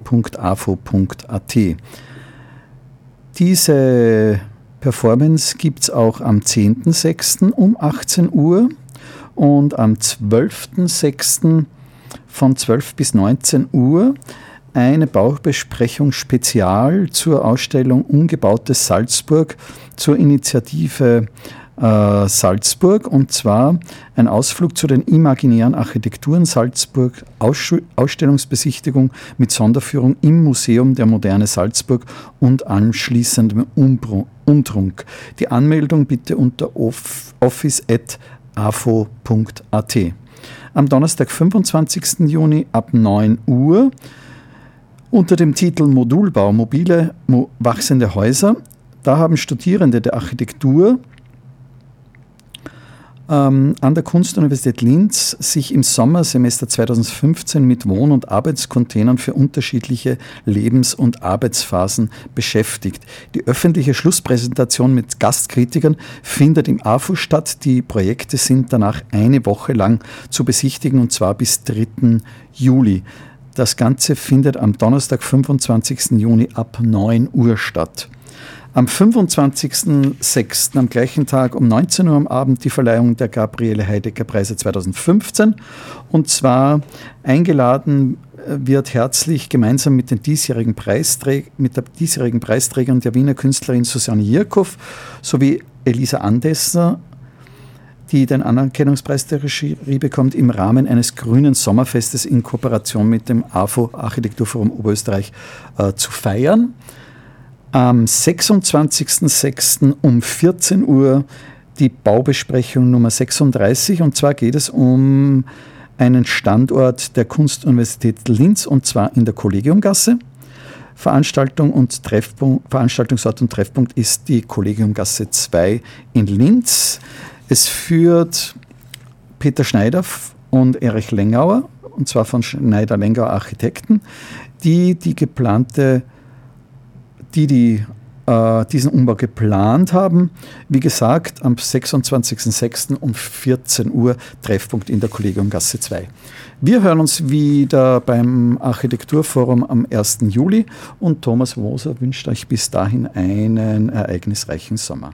Diese 3.37 4.39
Performance 4.79 5.57
gibt 5.57 5.81
es 5.81 5.89
auch 5.89 6.21
am 6.21 6.39
10.06. 6.39 7.51
um 7.51 7.77
18 7.79 8.29
Uhr 8.31 8.69
und 9.35 9.77
am 9.77 9.93
12.06 9.93 11.65
von 12.31 12.55
12 12.55 12.95
bis 12.95 13.13
19 13.13 13.69
Uhr 13.71 14.15
eine 14.73 15.05
Baubesprechung 15.05 16.11
spezial 16.11 17.09
zur 17.09 17.43
Ausstellung 17.43 18.03
Ungebautes 18.03 18.87
Salzburg 18.87 19.57
zur 19.97 20.17
Initiative 20.17 21.27
äh, 21.81 22.27
Salzburg 22.27 23.07
und 23.07 23.31
zwar 23.31 23.79
ein 24.15 24.27
Ausflug 24.27 24.77
zu 24.77 24.87
den 24.87 25.01
imaginären 25.01 25.75
Architekturen 25.75 26.45
Salzburg, 26.45 27.25
Aussch 27.39 27.75
Ausstellungsbesichtigung 27.95 29.11
mit 29.37 29.51
Sonderführung 29.51 30.15
im 30.21 30.43
Museum 30.43 30.95
der 30.95 31.05
Moderne 31.05 31.47
Salzburg 31.47 32.05
und 32.39 32.65
anschließendem 32.67 33.67
Umtrunk. 34.45 35.05
Die 35.39 35.49
Anmeldung 35.49 36.05
bitte 36.05 36.37
unter 36.37 36.69
office.afo.at 36.75 38.21
am 40.73 40.87
Donnerstag, 40.87 41.31
25. 41.31 42.27
Juni 42.29 42.67
ab 42.71 42.93
9 42.93 43.39
Uhr 43.45 43.91
unter 45.09 45.35
dem 45.35 45.53
Titel 45.53 45.87
Modulbau 45.87 46.53
mobile 46.53 47.13
wachsende 47.59 48.15
Häuser. 48.15 48.55
Da 49.03 49.17
haben 49.17 49.37
Studierende 49.37 50.01
der 50.01 50.13
Architektur 50.13 50.99
ähm, 53.31 53.75
an 53.79 53.95
der 53.95 54.03
Kunstuniversität 54.03 54.81
Linz 54.81 55.37
sich 55.39 55.73
im 55.73 55.83
Sommersemester 55.83 56.67
2015 56.67 57.63
mit 57.63 57.87
Wohn- 57.87 58.11
und 58.11 58.29
Arbeitscontainern 58.29 59.17
für 59.17 59.33
unterschiedliche 59.33 60.17
Lebens- 60.45 60.93
und 60.93 61.23
Arbeitsphasen 61.23 62.11
beschäftigt. 62.35 63.03
Die 63.33 63.47
öffentliche 63.47 63.93
Schlusspräsentation 63.93 64.93
mit 64.93 65.19
Gastkritikern 65.19 65.95
findet 66.21 66.67
im 66.67 66.85
AFU 66.85 67.15
statt. 67.15 67.63
Die 67.63 67.81
Projekte 67.81 68.35
sind 68.35 68.73
danach 68.73 69.01
eine 69.11 69.45
Woche 69.45 69.71
lang 69.73 70.03
zu 70.29 70.43
besichtigen 70.43 70.99
und 70.99 71.13
zwar 71.13 71.33
bis 71.33 71.63
3. 71.63 72.17
Juli. 72.53 73.03
Das 73.55 73.77
Ganze 73.77 74.15
findet 74.15 74.57
am 74.57 74.77
Donnerstag, 74.77 75.23
25. 75.23 76.11
Juni 76.19 76.49
ab 76.53 76.79
9 76.81 77.29
Uhr 77.31 77.57
statt. 77.57 78.09
Am 78.73 78.85
25.06. 78.85 80.77
am 80.77 80.87
gleichen 80.87 81.25
Tag 81.25 81.55
um 81.55 81.67
19 81.67 82.07
Uhr 82.07 82.15
am 82.15 82.25
Abend 82.27 82.63
die 82.63 82.69
Verleihung 82.69 83.17
der 83.17 83.27
Gabriele 83.27 83.85
Heidegger 83.85 84.23
Preise 84.23 84.55
2015. 84.55 85.55
Und 86.09 86.29
zwar 86.29 86.79
eingeladen 87.21 88.15
äh, 88.37 88.55
wird 88.59 88.93
herzlich 88.93 89.49
gemeinsam 89.49 89.97
mit, 89.97 90.09
den 90.09 90.21
diesjährigen 90.21 90.73
Preisträg 90.73 91.51
mit 91.57 91.75
der 91.75 91.83
diesjährigen 91.99 92.39
Preisträgerin 92.39 93.01
der 93.01 93.13
Wiener 93.13 93.33
Künstlerin 93.33 93.83
Susanne 93.83 94.23
Jirkow 94.23 94.77
sowie 95.21 95.61
Elisa 95.83 96.19
Andesser 96.19 97.01
die 98.13 98.25
den 98.25 98.43
Anerkennungspreis 98.43 99.25
der 99.27 99.41
Regie 99.41 99.77
bekommt, 99.97 100.35
im 100.35 100.49
Rahmen 100.49 100.85
eines 100.85 101.15
grünen 101.15 101.53
Sommerfestes 101.53 102.25
in 102.25 102.43
Kooperation 102.43 103.07
mit 103.07 103.29
dem 103.29 103.45
AFO 103.51 103.89
Architekturforum 103.93 104.69
Oberösterreich 104.69 105.31
äh, 105.77 105.93
zu 105.93 106.11
feiern 106.11 106.73
am 107.71 108.05
26.06. 108.05 109.95
um 110.01 110.21
14 110.21 110.85
Uhr 110.85 111.23
die 111.79 111.89
Baubesprechung 111.89 112.91
Nummer 112.91 113.09
36 113.09 114.01
und 114.01 114.15
zwar 114.15 114.33
geht 114.33 114.55
es 114.55 114.69
um 114.69 115.45
einen 115.97 116.25
Standort 116.25 117.15
der 117.15 117.25
Kunstuniversität 117.25 118.27
Linz 118.27 118.65
und 118.65 118.85
zwar 118.85 119.15
in 119.15 119.25
der 119.25 119.33
Kollegiumgasse. 119.33 120.19
Veranstaltung 120.95 121.71
und 121.71 122.03
Treffpunkt, 122.03 122.69
Veranstaltungsort 122.69 123.41
und 123.41 123.51
Treffpunkt 123.51 123.93
ist 123.93 124.27
die 124.27 124.41
Kollegiumgasse 124.41 125.29
2 125.29 125.81
in 126.13 126.27
Linz. 126.27 126.99
Es 127.49 127.67
führt 127.67 128.55
Peter 129.39 129.63
Schneider 129.63 130.03
und 130.51 130.81
Erich 130.81 131.11
Lengauer, 131.11 131.69
und 131.81 132.07
zwar 132.07 132.25
von 132.25 132.43
Schneider-Lengauer 132.43 133.29
Architekten, 133.29 134.01
die 134.63 134.95
die 134.95 135.15
geplante 135.15 136.03
die, 137.35 137.47
die 137.47 137.85
äh, 138.25 138.65
diesen 138.65 138.91
Umbau 138.91 139.15
geplant 139.15 139.93
haben. 139.93 140.31
Wie 140.69 140.79
gesagt, 140.79 141.43
am 141.43 141.55
26.06. 141.55 142.95
um 142.99 143.13
14 143.13 143.91
Uhr 143.91 144.15
Treffpunkt 144.41 144.89
in 144.89 144.99
der 144.99 145.09
Kollegiumgasse 145.09 145.79
2. 145.79 146.07
Wir 146.61 146.83
hören 146.83 146.99
uns 146.99 147.29
wieder 147.29 147.99
beim 147.99 148.57
Architekturforum 148.61 149.63
am 149.63 149.87
1. 149.89 150.19
Juli 150.29 150.65
und 150.99 151.21
Thomas 151.21 151.57
Woser 151.57 151.99
wünscht 151.99 152.27
euch 152.27 152.47
bis 152.47 152.69
dahin 152.69 153.07
einen 153.07 153.89
ereignisreichen 153.89 154.77
Sommer. 154.77 155.13